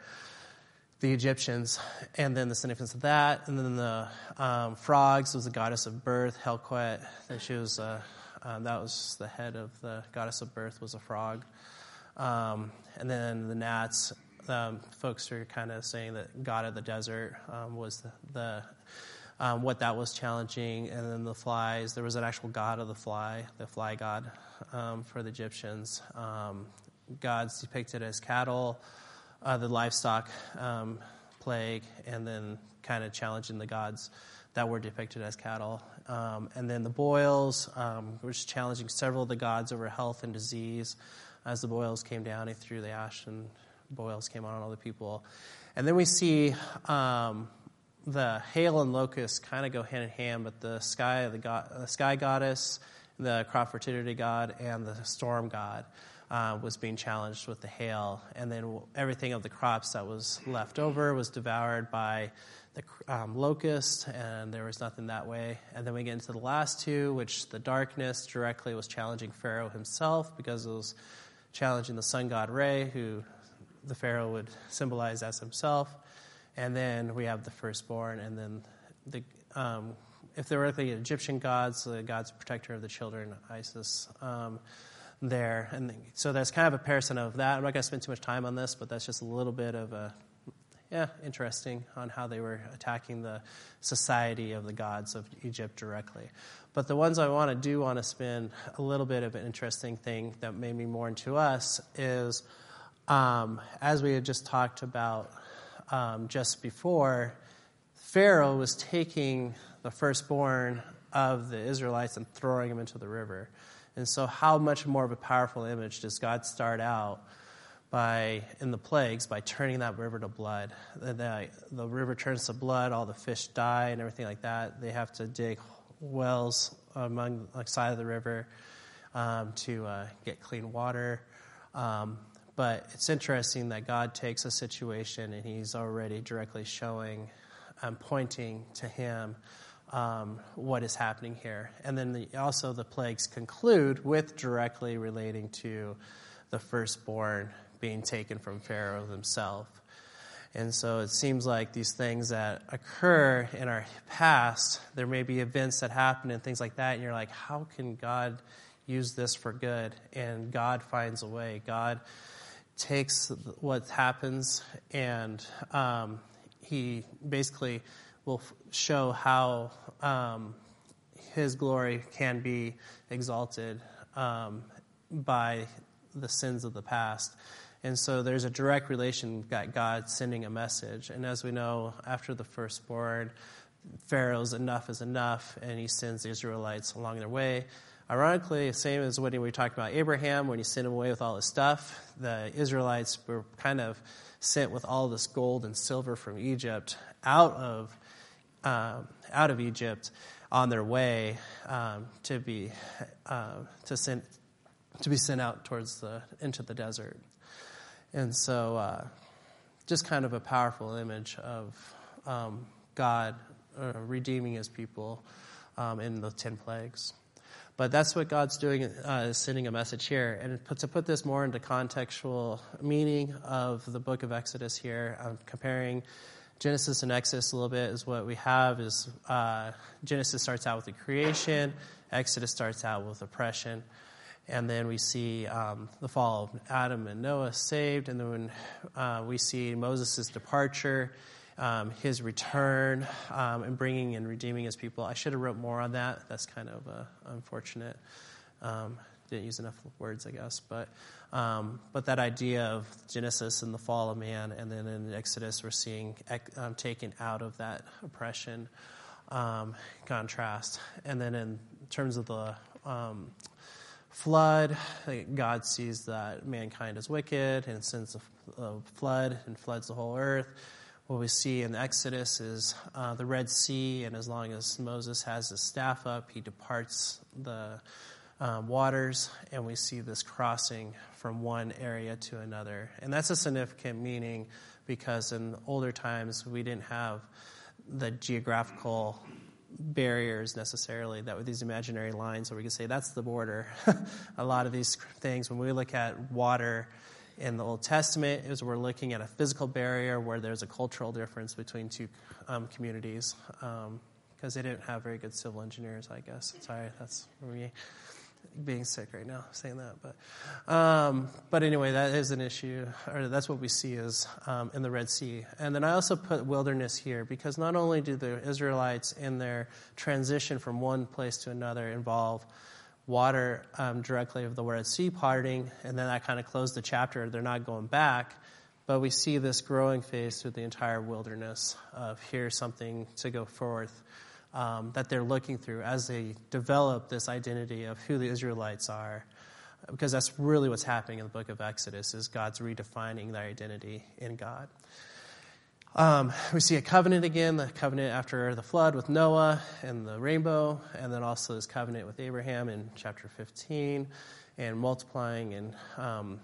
the 1.00 1.12
Egyptians, 1.12 1.78
and 2.14 2.34
then 2.34 2.48
the 2.48 2.54
significance 2.54 2.94
of 2.94 3.02
that, 3.02 3.46
and 3.46 3.58
then 3.58 3.76
the 3.76 4.08
um, 4.38 4.76
frogs 4.76 5.34
was 5.34 5.44
the 5.44 5.50
goddess 5.50 5.84
of 5.84 6.02
birth, 6.02 6.38
Heqet. 6.42 7.04
That 7.28 7.42
she 7.42 7.52
was, 7.52 7.78
uh, 7.78 8.00
um, 8.42 8.64
that 8.64 8.80
was 8.80 9.16
the 9.18 9.28
head 9.28 9.56
of 9.56 9.78
the 9.82 10.04
goddess 10.12 10.40
of 10.40 10.54
birth 10.54 10.80
was 10.80 10.94
a 10.94 11.00
frog, 11.00 11.44
um, 12.16 12.72
and 12.96 13.10
then 13.10 13.48
the 13.48 13.54
gnats. 13.54 14.12
Um, 14.46 14.80
folks 14.98 15.32
are 15.32 15.46
kind 15.46 15.72
of 15.72 15.86
saying 15.86 16.12
that 16.14 16.44
god 16.44 16.66
of 16.66 16.74
the 16.74 16.82
desert 16.82 17.34
um, 17.50 17.76
was 17.76 18.02
the, 18.02 18.12
the 18.34 18.62
um, 19.40 19.62
what 19.62 19.80
that 19.80 19.96
was 19.96 20.12
challenging, 20.14 20.88
and 20.88 21.10
then 21.10 21.24
the 21.24 21.34
flies. 21.34 21.94
There 21.94 22.04
was 22.04 22.16
an 22.16 22.24
actual 22.24 22.48
god 22.48 22.78
of 22.78 22.88
the 22.88 22.94
fly, 22.94 23.44
the 23.58 23.66
fly 23.66 23.94
god 23.94 24.30
for 25.06 25.22
the 25.22 25.28
Egyptians. 25.28 26.02
gods 27.20 27.60
depicted 27.60 28.02
as 28.02 28.18
cattle 28.18 28.78
uh, 29.44 29.58
the 29.58 29.68
livestock 29.68 30.28
um, 30.58 30.98
plague, 31.40 31.82
and 32.06 32.26
then 32.26 32.58
kind 32.82 33.04
of 33.04 33.12
challenging 33.12 33.58
the 33.58 33.66
gods 33.66 34.10
that 34.54 34.68
were 34.68 34.78
depicted 34.78 35.22
as 35.22 35.36
cattle. 35.36 35.82
Um, 36.06 36.48
and 36.54 36.68
then 36.68 36.82
the 36.82 36.90
boils, 36.90 37.68
um, 37.76 38.18
which 38.22 38.46
challenging 38.46 38.88
several 38.88 39.22
of 39.22 39.28
the 39.28 39.36
gods 39.36 39.72
over 39.72 39.88
health 39.88 40.22
and 40.22 40.32
disease. 40.32 40.96
As 41.44 41.60
the 41.60 41.68
boils 41.68 42.02
came 42.02 42.22
down, 42.22 42.48
he 42.48 42.54
threw 42.54 42.80
the 42.80 42.90
ash, 42.90 43.26
and 43.26 43.48
boils 43.90 44.28
came 44.28 44.44
on 44.44 44.62
all 44.62 44.70
the 44.70 44.76
people. 44.76 45.24
And 45.76 45.86
then 45.86 45.96
we 45.96 46.04
see 46.04 46.54
um, 46.86 47.48
the 48.06 48.42
hail 48.52 48.80
and 48.80 48.92
locusts 48.92 49.38
kind 49.38 49.64
of 49.64 49.72
go 49.72 49.82
hand 49.82 50.04
in 50.04 50.10
hand, 50.10 50.44
but 50.44 50.60
the 50.60 50.80
sky, 50.80 51.28
the, 51.28 51.38
the 51.38 51.86
sky 51.86 52.16
goddess, 52.16 52.80
the 53.18 53.46
crop 53.50 53.72
fertility 53.72 54.14
god, 54.14 54.54
and 54.60 54.86
the 54.86 55.02
storm 55.04 55.48
god 55.48 55.84
uh, 56.30 56.58
was 56.62 56.76
being 56.76 56.96
challenged 56.96 57.46
with 57.46 57.60
the 57.60 57.68
hail, 57.68 58.20
and 58.34 58.50
then 58.50 58.80
everything 58.94 59.32
of 59.32 59.42
the 59.42 59.48
crops 59.48 59.92
that 59.92 60.06
was 60.06 60.40
left 60.46 60.78
over 60.78 61.14
was 61.14 61.30
devoured 61.30 61.90
by 61.90 62.30
the 62.74 62.82
um, 63.06 63.36
locust, 63.36 64.08
and 64.08 64.52
there 64.52 64.64
was 64.64 64.80
nothing 64.80 65.06
that 65.06 65.26
way. 65.26 65.58
And 65.74 65.86
then 65.86 65.94
we 65.94 66.02
get 66.02 66.14
into 66.14 66.32
the 66.32 66.38
last 66.38 66.80
two, 66.80 67.14
which 67.14 67.48
the 67.50 67.58
darkness 67.58 68.26
directly 68.26 68.74
was 68.74 68.88
challenging 68.88 69.30
Pharaoh 69.30 69.68
himself 69.68 70.36
because 70.36 70.66
it 70.66 70.70
was 70.70 70.94
challenging 71.52 71.94
the 71.94 72.02
sun 72.02 72.28
god 72.28 72.50
Re, 72.50 72.90
who 72.92 73.22
the 73.86 73.94
Pharaoh 73.94 74.32
would 74.32 74.50
symbolize 74.68 75.22
as 75.22 75.38
himself. 75.38 75.94
And 76.56 76.74
then 76.74 77.14
we 77.14 77.24
have 77.24 77.44
the 77.44 77.50
firstborn, 77.50 78.18
and 78.18 78.38
then 78.38 78.62
the 79.06 79.22
um, 79.58 79.94
if 80.36 80.48
they 80.48 80.56
were 80.56 80.72
the 80.72 80.90
Egyptian 80.90 81.38
gods, 81.38 81.84
the 81.84 82.02
God's 82.02 82.32
protector 82.32 82.74
of 82.74 82.82
the 82.82 82.88
children, 82.88 83.34
Isis. 83.50 84.08
Um, 84.20 84.60
there, 85.22 85.68
and 85.72 85.94
so 86.12 86.32
that's 86.32 86.50
kind 86.50 86.66
of 86.66 86.74
a 86.74 86.78
comparison 86.78 87.16
of 87.16 87.36
that. 87.38 87.56
I'm 87.56 87.62
not 87.62 87.72
going 87.72 87.80
to 87.80 87.82
spend 87.82 88.02
too 88.02 88.10
much 88.10 88.20
time 88.20 88.44
on 88.44 88.56
this, 88.56 88.74
but 88.74 88.90
that's 88.90 89.06
just 89.06 89.22
a 89.22 89.24
little 89.24 89.52
bit 89.52 89.74
of 89.74 89.92
a 89.92 90.14
yeah, 90.90 91.08
interesting 91.24 91.84
on 91.96 92.08
how 92.08 92.28
they 92.28 92.40
were 92.40 92.60
attacking 92.72 93.22
the 93.22 93.42
society 93.80 94.52
of 94.52 94.64
the 94.64 94.72
gods 94.72 95.16
of 95.16 95.26
Egypt 95.42 95.76
directly. 95.76 96.28
But 96.72 96.86
the 96.86 96.94
ones 96.94 97.18
I 97.18 97.28
want 97.28 97.50
to 97.50 97.54
do 97.56 97.80
want 97.80 97.98
to 97.98 98.02
spend 98.04 98.50
a 98.78 98.82
little 98.82 99.06
bit 99.06 99.24
of 99.24 99.34
an 99.34 99.44
interesting 99.44 99.96
thing 99.96 100.36
that 100.40 100.54
made 100.54 100.74
me 100.74 100.86
more 100.86 101.08
into 101.08 101.36
us 101.36 101.80
is, 101.96 102.44
um, 103.08 103.60
as 103.80 104.04
we 104.04 104.12
had 104.12 104.24
just 104.24 104.46
talked 104.46 104.82
about 104.82 105.32
um, 105.90 106.28
just 106.28 106.62
before, 106.62 107.34
Pharaoh 107.94 108.56
was 108.56 108.76
taking 108.76 109.54
the 109.82 109.90
firstborn 109.90 110.82
of 111.12 111.50
the 111.50 111.58
Israelites 111.58 112.16
and 112.16 112.26
throwing 112.34 112.68
them 112.68 112.78
into 112.78 112.98
the 112.98 113.08
river. 113.08 113.48
And 113.96 114.08
so, 114.08 114.26
how 114.26 114.58
much 114.58 114.86
more 114.86 115.04
of 115.04 115.12
a 115.12 115.16
powerful 115.16 115.64
image 115.64 116.00
does 116.00 116.18
God 116.18 116.44
start 116.44 116.80
out 116.80 117.20
by 117.90 118.42
in 118.60 118.72
the 118.72 118.78
plagues 118.78 119.26
by 119.26 119.40
turning 119.40 119.80
that 119.80 119.98
river 119.98 120.18
to 120.18 120.28
blood? 120.28 120.72
The, 120.96 121.48
the 121.70 121.86
river 121.86 122.14
turns 122.14 122.46
to 122.46 122.52
blood, 122.52 122.92
all 122.92 123.06
the 123.06 123.14
fish 123.14 123.46
die, 123.48 123.90
and 123.90 124.00
everything 124.00 124.26
like 124.26 124.42
that. 124.42 124.80
They 124.80 124.90
have 124.90 125.12
to 125.14 125.26
dig 125.26 125.60
wells 126.00 126.74
among 126.96 127.48
like 127.54 127.68
side 127.68 127.92
of 127.92 127.98
the 127.98 128.06
river 128.06 128.48
um, 129.14 129.52
to 129.56 129.86
uh, 129.86 130.06
get 130.24 130.40
clean 130.40 130.72
water. 130.72 131.20
Um, 131.74 132.18
but 132.56 132.86
it's 132.94 133.08
interesting 133.08 133.70
that 133.70 133.86
God 133.86 134.14
takes 134.14 134.44
a 134.44 134.50
situation 134.50 135.32
and 135.32 135.44
He's 135.44 135.74
already 135.74 136.20
directly 136.20 136.64
showing 136.64 137.30
and 137.82 137.98
pointing 137.98 138.64
to 138.74 138.88
Him 138.88 139.36
um, 139.92 140.40
what 140.56 140.82
is 140.82 140.94
happening 140.94 141.36
here. 141.42 141.70
And 141.84 141.96
then 141.96 142.12
the, 142.12 142.28
also 142.36 142.72
the 142.72 142.84
plagues 142.84 143.26
conclude 143.26 144.04
with 144.04 144.36
directly 144.36 144.98
relating 144.98 145.48
to 145.60 145.96
the 146.50 146.58
firstborn 146.58 147.50
being 147.80 148.02
taken 148.02 148.38
from 148.38 148.60
Pharaoh 148.60 149.06
himself. 149.06 149.68
And 150.54 150.72
so 150.72 151.00
it 151.00 151.10
seems 151.10 151.46
like 151.46 151.72
these 151.72 151.94
things 151.96 152.28
that 152.28 152.62
occur 152.68 153.48
in 153.52 153.68
our 153.68 153.84
past, 154.08 154.80
there 154.94 155.06
may 155.06 155.24
be 155.24 155.40
events 155.40 155.80
that 155.80 155.90
happen 155.90 156.30
and 156.30 156.42
things 156.42 156.60
like 156.60 156.76
that, 156.76 156.94
and 156.94 157.02
you're 157.02 157.12
like, 157.12 157.30
how 157.30 157.66
can 157.76 157.96
God 157.96 158.40
use 158.86 159.14
this 159.14 159.34
for 159.34 159.52
good? 159.52 159.94
And 160.12 160.52
God 160.52 160.82
finds 160.82 161.22
a 161.22 161.26
way. 161.26 161.60
God 161.66 162.00
takes 162.76 163.30
what 163.60 163.88
happens 163.88 164.62
and 164.90 165.44
um, 165.70 166.20
he 166.62 167.04
basically 167.28 167.82
will 168.24 168.40
show 168.70 169.12
how 169.12 169.70
um, 170.00 170.54
his 171.34 171.54
glory 171.54 172.02
can 172.16 172.40
be 172.40 172.74
exalted 173.10 173.80
um, 174.16 174.64
by 175.10 175.66
the 176.14 176.28
sins 176.28 176.64
of 176.64 176.72
the 176.72 176.82
past. 176.82 177.34
And 177.82 177.98
so 177.98 178.22
there's 178.22 178.44
a 178.44 178.50
direct 178.50 178.88
relation 178.88 179.44
that 179.50 179.74
God 179.74 180.08
sending 180.08 180.44
a 180.44 180.50
message. 180.50 181.10
And 181.10 181.26
as 181.26 181.44
we 181.44 181.50
know, 181.50 181.92
after 182.06 182.32
the 182.32 182.44
firstborn, 182.44 183.30
Pharaoh's 184.06 184.54
enough 184.54 184.88
is 184.88 185.02
enough, 185.02 185.58
and 185.60 185.78
he 185.78 185.86
sends 185.86 186.22
the 186.22 186.30
Israelites 186.30 186.94
along 186.94 187.18
their 187.18 187.28
way. 187.28 187.66
Ironically, 188.10 188.70
same 188.74 189.00
as 189.00 189.18
when 189.18 189.40
we 189.40 189.50
talked 189.50 189.72
about 189.72 189.92
Abraham, 189.94 190.46
when 190.46 190.58
he 190.58 190.64
sent 190.64 190.86
him 190.86 190.92
away 190.92 191.08
with 191.08 191.22
all 191.22 191.36
his 191.36 191.46
stuff, 191.46 191.98
the 192.20 192.52
Israelites 192.54 193.18
were 193.26 193.46
kind 193.56 193.80
of 193.80 193.98
sent 194.40 194.70
with 194.70 194.84
all 194.84 195.08
this 195.08 195.26
gold 195.26 195.64
and 195.64 195.74
silver 195.74 196.14
from 196.14 196.38
Egypt 196.38 196.98
out 197.24 197.54
of 197.54 197.96
um, 198.62 199.08
out 199.32 199.50
of 199.50 199.58
Egypt 199.58 200.10
on 200.52 200.68
their 200.68 200.84
way 200.84 201.38
um, 201.66 202.06
to 202.24 202.38
be 202.38 202.70
uh, 203.24 203.54
to 203.86 203.96
send 203.96 204.20
to 205.00 205.08
be 205.08 205.16
sent 205.16 205.40
out 205.40 205.64
towards 205.64 206.00
the 206.02 206.22
into 206.42 206.62
the 206.62 206.74
desert, 206.74 207.16
and 208.12 208.36
so 208.36 208.76
uh, 208.76 209.06
just 209.86 210.06
kind 210.06 210.26
of 210.26 210.34
a 210.34 210.40
powerful 210.40 210.94
image 210.96 211.36
of 211.36 211.94
um, 212.26 212.66
God 212.94 213.34
uh, 213.78 213.92
redeeming 214.06 214.52
His 214.52 214.68
people 214.68 215.24
um, 215.78 216.00
in 216.00 216.20
the 216.20 216.30
ten 216.30 216.58
plagues. 216.58 217.14
But 217.76 217.90
that's 217.90 218.14
what 218.14 218.28
God's 218.28 218.56
doing, 218.56 218.84
uh, 218.84 219.26
is 219.30 219.38
sending 219.38 219.66
a 219.66 219.72
message 219.72 220.06
here. 220.06 220.38
And 220.40 220.60
to 220.78 220.86
put 220.86 221.06
this 221.06 221.24
more 221.24 221.44
into 221.44 221.58
contextual 221.58 222.60
meaning 222.80 223.34
of 223.44 223.90
the 223.90 223.98
book 223.98 224.22
of 224.22 224.30
Exodus 224.30 224.76
here, 224.76 225.18
I'm 225.20 225.38
comparing 225.44 226.04
Genesis 226.60 227.02
and 227.02 227.10
Exodus 227.10 227.52
a 227.52 227.56
little 227.56 227.68
bit 227.68 227.90
is 227.90 228.06
what 228.06 228.26
we 228.26 228.36
have 228.36 228.78
is 228.78 229.08
uh, 229.28 229.72
Genesis 230.04 230.42
starts 230.42 230.66
out 230.68 230.76
with 230.76 230.84
the 230.84 230.92
creation, 230.92 231.74
Exodus 232.12 232.52
starts 232.52 232.84
out 232.84 233.04
with 233.04 233.20
oppression, 233.22 233.82
and 234.46 234.70
then 234.70 234.86
we 234.86 234.96
see 234.96 235.46
um, 235.48 235.88
the 236.00 236.08
fall 236.08 236.44
of 236.44 236.60
Adam 236.70 237.08
and 237.08 237.22
Noah 237.22 237.52
saved, 237.52 238.08
and 238.08 238.20
then 238.20 238.52
uh, 238.94 239.24
we 239.26 239.36
see 239.36 239.74
Moses' 239.74 240.28
departure, 240.28 241.12
um, 241.58 241.90
his 242.02 242.22
return, 242.22 243.06
um, 243.30 243.62
and 243.62 243.78
bringing 243.78 244.16
and 244.16 244.26
redeeming 244.28 244.64
his 244.64 244.76
people. 244.76 245.04
I 245.04 245.14
should 245.14 245.32
have 245.32 245.40
wrote 245.40 245.56
more 245.56 245.80
on 245.80 245.92
that. 245.92 246.28
That's 246.28 246.46
kind 246.46 246.68
of 246.68 246.86
uh, 246.88 247.04
unfortunate. 247.26 247.96
Um, 248.62 248.98
didn't 249.30 249.44
use 249.44 249.58
enough 249.58 249.74
words, 249.98 250.26
I 250.26 250.30
guess, 250.32 250.60
but 250.60 250.88
um, 251.32 251.80
but 251.92 252.06
that 252.06 252.18
idea 252.18 252.64
of 252.64 252.86
Genesis 253.08 253.62
and 253.62 253.74
the 253.74 253.78
fall 253.78 254.10
of 254.10 254.18
man, 254.18 254.52
and 254.52 254.70
then 254.70 254.86
in 254.86 255.12
Exodus, 255.12 255.62
we're 255.64 255.70
seeing 255.70 256.14
um, 256.56 256.74
taken 256.74 257.12
out 257.18 257.42
of 257.42 257.56
that 257.56 257.82
oppression 258.02 258.68
um, 259.30 259.74
contrast. 260.06 260.80
And 261.04 261.20
then 261.20 261.34
in 261.34 261.58
terms 261.90 262.16
of 262.16 262.26
the 262.26 262.54
flood, 264.14 264.76
God 265.34 265.66
sees 265.66 266.06
that 266.06 266.46
mankind 266.46 266.96
is 266.96 267.10
wicked 267.10 267.66
and 267.66 267.84
sends 267.84 268.16
a, 268.16 268.62
a, 268.62 268.80
flood 268.94 269.38
and 269.46 269.58
floods 269.58 269.88
the 269.88 269.94
whole 269.94 270.16
earth. 270.16 270.46
What 271.06 271.20
we 271.20 271.28
see 271.28 271.60
in 271.60 271.74
Exodus 271.74 272.40
is 272.40 272.74
uh, 272.94 273.12
the 273.12 273.26
Red 273.26 273.50
Sea, 273.50 274.04
and 274.04 274.16
as 274.16 274.26
long 274.26 274.52
as 274.52 274.78
Moses 274.78 275.22
has 275.24 275.50
his 275.50 275.60
staff 275.60 276.06
up, 276.06 276.30
he 276.30 276.40
departs 276.40 277.20
the 277.42 277.78
um, 278.40 278.68
waters, 278.68 279.28
and 279.52 279.66
we 279.66 279.76
see 279.76 280.00
this 280.00 280.22
crossing 280.22 280.94
from 281.16 281.42
one 281.42 281.74
area 281.78 282.16
to 282.16 282.38
another. 282.38 282.90
And 283.02 283.12
that's 283.12 283.28
a 283.28 283.36
significant 283.36 284.00
meaning 284.00 284.46
because 284.86 285.32
in 285.32 285.56
older 285.66 285.92
times 285.92 286.46
we 286.46 286.62
didn't 286.62 286.84
have 286.84 287.20
the 287.86 288.10
geographical 288.10 289.22
barriers 289.78 290.56
necessarily 290.56 291.20
that 291.20 291.36
with 291.36 291.44
these 291.44 291.60
imaginary 291.60 292.12
lines 292.12 292.50
where 292.50 292.56
we 292.56 292.62
can 292.62 292.70
say 292.70 292.86
that's 292.86 293.10
the 293.10 293.22
border. 293.22 293.66
a 294.38 294.44
lot 294.44 294.64
of 294.64 294.72
these 294.72 294.96
things, 295.20 295.50
when 295.50 295.58
we 295.58 295.70
look 295.70 295.92
at 295.92 296.32
water 296.32 296.88
in 297.38 297.56
the 297.56 297.64
Old 297.64 297.82
Testament, 297.82 298.44
is 298.46 298.62
we're 298.62 298.76
looking 298.76 299.12
at 299.12 299.20
a 299.20 299.26
physical 299.26 299.66
barrier 299.66 300.20
where 300.20 300.40
there's 300.40 300.62
a 300.62 300.66
cultural 300.66 301.12
difference 301.12 301.54
between 301.54 301.88
two 301.88 302.08
um, 302.48 302.68
communities 302.68 303.34
because 303.58 303.86
um, 303.86 304.00
they 304.40 304.62
didn't 304.62 304.82
have 304.82 305.02
very 305.02 305.18
good 305.18 305.34
civil 305.34 305.62
engineers, 305.62 306.08
I 306.10 306.20
guess. 306.20 306.54
Sorry, 306.60 306.88
that's 306.98 307.26
me 307.42 307.70
being 308.64 308.84
sick 308.84 309.08
right 309.12 309.26
now 309.26 309.44
saying 309.52 309.78
that, 309.78 309.94
but 310.02 310.72
um, 310.72 311.28
but 311.50 311.62
anyway, 311.62 311.92
that 311.92 312.14
is 312.14 312.30
an 312.30 312.40
issue, 312.40 312.86
or 313.12 313.28
that's 313.28 313.48
what 313.48 313.58
we 313.58 313.68
see 313.68 313.94
is 313.94 314.28
um, 314.46 314.70
in 314.74 314.82
the 314.82 314.90
Red 314.90 315.10
Sea. 315.10 315.44
And 315.58 315.74
then 315.74 315.82
I 315.82 315.92
also 315.92 316.14
put 316.14 316.44
wilderness 316.46 316.96
here 316.96 317.24
because 317.24 317.58
not 317.58 317.74
only 317.74 318.00
do 318.00 318.16
the 318.16 318.46
Israelites 318.48 319.12
in 319.12 319.38
their 319.38 319.68
transition 319.96 320.58
from 320.58 320.80
one 320.80 321.06
place 321.06 321.38
to 321.38 321.50
another 321.50 321.88
involve 321.88 322.46
water 323.06 323.64
um, 323.78 324.02
directly 324.02 324.44
of 324.44 324.56
the 324.56 324.62
Red 324.62 324.86
Sea 324.86 325.10
parting, 325.10 325.70
and 325.82 325.98
then 325.98 326.06
that 326.06 326.24
kind 326.24 326.40
of 326.40 326.46
closed 326.46 326.74
the 326.74 326.82
chapter. 326.82 327.28
They're 327.28 327.42
not 327.42 327.64
going 327.64 327.86
back. 327.86 328.34
But 328.86 329.00
we 329.00 329.08
see 329.08 329.38
this 329.38 329.62
growing 329.62 330.02
phase 330.02 330.42
through 330.42 330.50
the 330.52 330.62
entire 330.62 331.00
wilderness 331.00 331.74
of 331.94 332.20
here's 332.30 332.58
something 332.58 333.06
to 333.16 333.30
go 333.30 333.46
forth 333.46 334.02
um, 334.52 334.92
that 334.94 335.08
they're 335.08 335.22
looking 335.22 335.56
through 335.56 335.82
as 335.82 336.06
they 336.06 336.34
develop 336.50 337.08
this 337.08 337.28
identity 337.28 337.84
of 337.84 337.98
who 338.00 338.18
the 338.18 338.28
Israelites 338.28 338.90
are. 338.90 339.24
Because 339.90 340.12
that's 340.12 340.38
really 340.38 340.68
what's 340.68 340.82
happening 340.82 341.18
in 341.18 341.24
the 341.24 341.30
book 341.30 341.48
of 341.48 341.60
Exodus 341.60 342.14
is 342.14 342.28
God's 342.28 342.58
redefining 342.58 343.32
their 343.32 343.44
identity 343.44 344.04
in 344.18 344.36
God. 344.36 344.68
Um, 345.96 346.32
we 346.52 346.58
see 346.58 346.74
a 346.74 346.82
covenant 346.82 347.24
again, 347.24 347.56
the 347.56 347.68
covenant 347.68 348.12
after 348.12 348.56
the 348.56 348.64
flood 348.64 348.96
with 348.96 349.08
Noah 349.08 349.62
and 349.80 350.04
the 350.04 350.18
rainbow, 350.18 350.80
and 350.98 351.12
then 351.12 351.22
also 351.22 351.54
this 351.54 351.66
covenant 351.66 352.08
with 352.08 352.18
Abraham 352.18 352.68
in 352.68 352.90
chapter 352.96 353.28
15, 353.28 354.08
and 354.58 354.76
multiplying 354.76 355.54
and 355.54 355.74
um, 355.96 356.40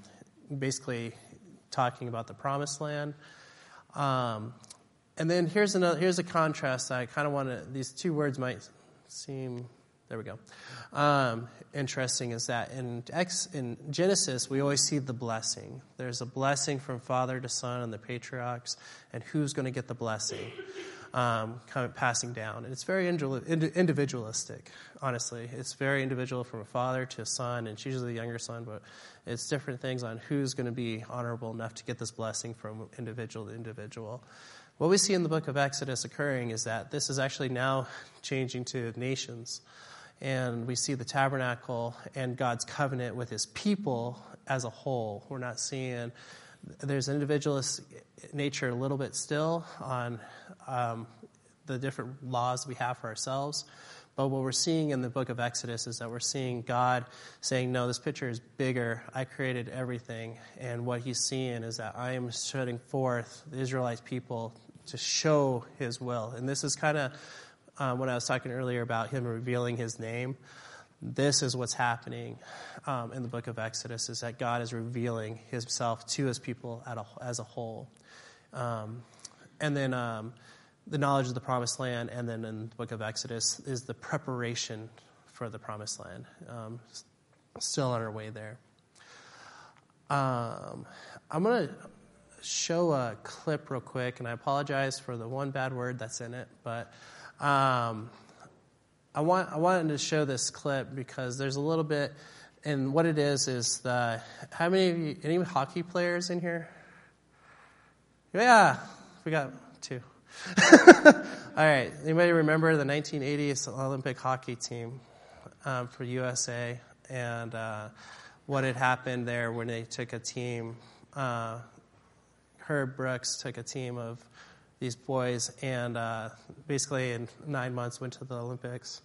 basically 0.56 1.14
talking 1.72 2.06
about 2.06 2.28
the 2.28 2.34
promised 2.34 2.80
land. 2.80 3.14
Um, 3.96 4.54
and 5.16 5.28
then 5.28 5.48
here's 5.48 5.74
another 5.74 5.98
here's 5.98 6.20
a 6.20 6.24
contrast. 6.24 6.92
I 6.92 7.06
kind 7.06 7.26
of 7.26 7.32
want 7.32 7.48
to. 7.48 7.64
These 7.72 7.90
two 7.92 8.14
words 8.14 8.38
might 8.38 8.68
seem 9.08 9.68
There 10.11 10.18
we 10.18 10.25
go. 10.25 10.40
Um, 10.92 11.49
interesting 11.73 12.33
is 12.33 12.49
that 12.49 12.73
in, 12.73 13.05
in 13.55 13.77
Genesis, 13.90 14.51
we 14.51 14.61
always 14.61 14.83
see 14.83 14.99
the 14.99 15.12
blessing. 15.12 15.83
There's 15.99 16.20
a 16.20 16.27
blessing 16.27 16.81
from 16.81 16.99
father 16.99 17.38
to 17.38 17.49
son 17.49 17.83
and 17.83 17.92
the 17.92 17.99
patriarchs, 17.99 18.77
and 19.12 19.23
who's 19.23 19.53
going 19.53 19.66
to 19.66 19.70
get 19.70 19.87
the 19.87 19.94
blessing 19.94 20.51
um, 21.14 21.61
kind 21.68 21.87
of 21.87 21.94
passing 21.94 22.33
down. 22.33 22.64
And 22.64 22.73
it's 22.73 22.83
very 22.83 23.07
individualistic, 23.07 24.73
honestly. 25.01 25.49
It's 25.57 25.75
very 25.75 26.03
individual 26.03 26.42
from 26.42 26.59
a 26.61 26.64
father 26.64 27.07
to 27.07 27.23
a 27.23 27.27
son, 27.27 27.68
and 27.68 27.68
it's 27.68 27.87
usually 27.87 28.12
the 28.12 28.18
younger 28.18 28.40
son, 28.40 28.64
but 28.64 28.83
it's 29.29 29.49
different 29.49 29.81
things 29.81 30.03
on 30.03 30.18
who's 30.29 30.55
going 30.55 30.66
to 30.66 30.73
be 30.73 31.05
honorable 31.09 31.53
enough 31.53 31.75
to 31.75 31.85
get 31.85 32.01
this 32.01 32.11
blessing 32.11 32.55
from 32.55 32.88
individual 32.99 33.46
to 33.46 33.55
individual. 33.55 34.25
What 34.79 34.90
we 34.90 34.99
see 34.99 35.14
in 35.14 35.23
the 35.23 35.29
book 35.29 35.46
of 35.46 35.57
Exodus 35.57 36.05
occurring 36.05 36.51
is 36.51 36.64
that 36.64 36.90
this 36.90 37.11
is 37.11 37.20
actually 37.20 37.51
now 37.51 37.87
changing 38.23 38.64
to 38.66 38.92
nations. 38.96 39.61
And 40.20 40.66
we 40.66 40.74
see 40.74 40.94
the 40.94 41.04
tabernacle 41.04 41.96
and 42.14 42.37
God's 42.37 42.64
covenant 42.64 43.16
with 43.16 43.30
his 43.30 43.46
people 43.46 44.22
as 44.46 44.64
a 44.64 44.70
whole. 44.70 45.24
We're 45.28 45.38
not 45.38 45.59
seeing, 45.59 46.12
there's 46.80 47.09
an 47.09 47.14
individualist 47.14 47.80
nature 48.33 48.68
a 48.68 48.74
little 48.74 48.98
bit 48.98 49.14
still 49.14 49.64
on 49.80 50.20
um, 50.66 51.06
the 51.66 51.78
different 51.78 52.28
laws 52.28 52.66
we 52.66 52.74
have 52.74 52.98
for 52.98 53.09
ourselves. 53.09 53.64
But 54.16 54.28
what 54.28 54.42
we're 54.42 54.52
seeing 54.52 54.90
in 54.90 55.00
the 55.00 55.09
book 55.09 55.30
of 55.30 55.40
Exodus 55.40 55.87
is 55.87 55.98
that 55.98 56.11
we're 56.11 56.20
seeing 56.20 56.62
God 56.62 57.06
saying, 57.40 57.72
No, 57.72 57.87
this 57.87 57.98
picture 57.98 58.28
is 58.28 58.40
bigger. 58.40 59.02
I 59.14 59.24
created 59.24 59.68
everything. 59.70 60.37
And 60.59 60.85
what 60.85 61.00
he's 61.00 61.20
seeing 61.20 61.62
is 61.62 61.78
that 61.78 61.96
I 61.96 62.12
am 62.12 62.30
shutting 62.30 62.78
forth 62.78 63.44
the 63.50 63.61
Israelite 63.61 64.04
people 64.04 64.54
to 64.87 64.98
show 64.98 65.64
his 65.78 66.00
will. 66.00 66.35
And 66.37 66.48
this 66.48 66.64
is 66.64 66.74
kind 66.74 66.98
of 66.98 67.12
uh, 67.78 67.94
when 67.96 68.09
I 68.09 68.14
was 68.14 68.24
talking 68.24 68.52
earlier 68.52 68.83
about 68.83 69.11
him 69.11 69.24
revealing 69.24 69.76
his 69.76 69.98
name. 69.98 70.37
This 71.02 71.42
is 71.42 71.56
what's 71.56 71.72
happening 71.72 72.38
um, 72.87 73.12
in 73.12 73.22
the 73.22 73.28
book 73.28 73.46
of 73.46 73.59
Exodus 73.59 74.11
is 74.11 74.20
that 74.20 74.38
God 74.38 74.61
is 74.61 74.72
revealing 74.72 75.38
himself 75.50 76.06
to 76.09 76.26
his 76.26 76.38
people 76.38 76.83
a, 76.87 77.04
as 77.24 77.38
a 77.38 77.42
whole. 77.42 77.88
Um, 78.52 79.02
and 79.61 79.74
then 79.76 79.94
um, 79.94 80.35
the 80.87 80.98
knowledge 80.98 81.28
of 81.28 81.35
the 81.35 81.40
promised 81.40 81.80
land, 81.80 82.11
and 82.11 82.28
then 82.28 82.44
in 82.44 82.68
the 82.68 82.76
book 82.76 82.92
of 82.92 83.00
Exodus 83.00 83.61
is 83.61 83.83
the 83.83 83.94
preparation 83.94 84.90
for 85.33 85.48
the 85.48 85.59
promised 85.59 86.00
land. 86.00 86.26
Um, 86.48 86.80
still 87.59 87.92
on 87.92 88.02
our 88.02 88.11
way 88.11 88.30
there. 88.30 88.59
Um, 90.11 90.87
I'm 91.30 91.44
going 91.44 91.68
to 91.68 91.74
show 92.42 92.92
a 92.92 93.16
clip 93.22 93.70
real 93.70 93.80
quick, 93.80 94.18
and 94.18 94.28
I 94.28 94.33
apologize 94.33 94.98
for 94.98 95.16
the 95.16 95.28
one 95.28 95.50
bad 95.50 95.72
word 95.72 95.98
that's 95.98 96.20
in 96.20 96.35
it, 96.35 96.48
but 96.64 96.92
um, 97.40 98.11
I 99.14 99.22
want 99.22 99.50
I 99.50 99.57
wanted 99.57 99.88
to 99.88 99.98
show 99.98 100.24
this 100.24 100.50
clip 100.50 100.94
because 100.94 101.38
there's 101.38 101.57
a 101.57 101.61
little 101.61 101.85
bit, 101.85 102.12
and 102.64 102.92
what 102.92 103.07
it 103.07 103.18
is 103.18 103.48
is 103.48 103.81
the 103.81 104.20
how 104.53 104.68
many 104.68 104.90
of 104.90 104.98
you 104.98 105.16
any 105.22 105.37
hockey 105.44 105.83
players 105.83 106.31
in 106.31 106.40
here? 106.40 106.68
Yeah, 108.33 108.76
we 109.24 109.33
got 109.33 109.53
two. 109.81 110.00
All 111.07 111.14
right, 111.57 111.90
anybody 112.05 112.33
remember 112.33 112.76
the 112.76 112.85
1980s 112.85 113.66
Olympic 113.66 114.18
hockey 114.18 114.55
team 114.55 115.00
um, 115.64 115.88
for 115.88 116.05
USA 116.05 116.79
and 117.09 117.55
uh, 117.55 117.88
what 118.46 118.64
had 118.64 118.76
happened 118.76 119.26
there 119.26 119.50
when 119.50 119.66
they 119.66 119.83
took 119.83 120.12
a 120.12 120.18
team? 120.18 120.76
Uh, 121.14 121.59
Herb 122.59 122.96
Brooks 122.96 123.38
took 123.38 123.59
a 123.59 123.62
team 123.62 123.98
of 123.98 124.24
these 124.81 124.97
boys 124.97 125.53
and 125.62 125.97
uh, 125.97 126.31
basically 126.66 127.12
in 127.12 127.29
nine 127.47 127.75
months 127.75 128.01
went 128.01 128.14
to 128.14 128.25
the 128.25 128.35
Olympics. 128.35 129.03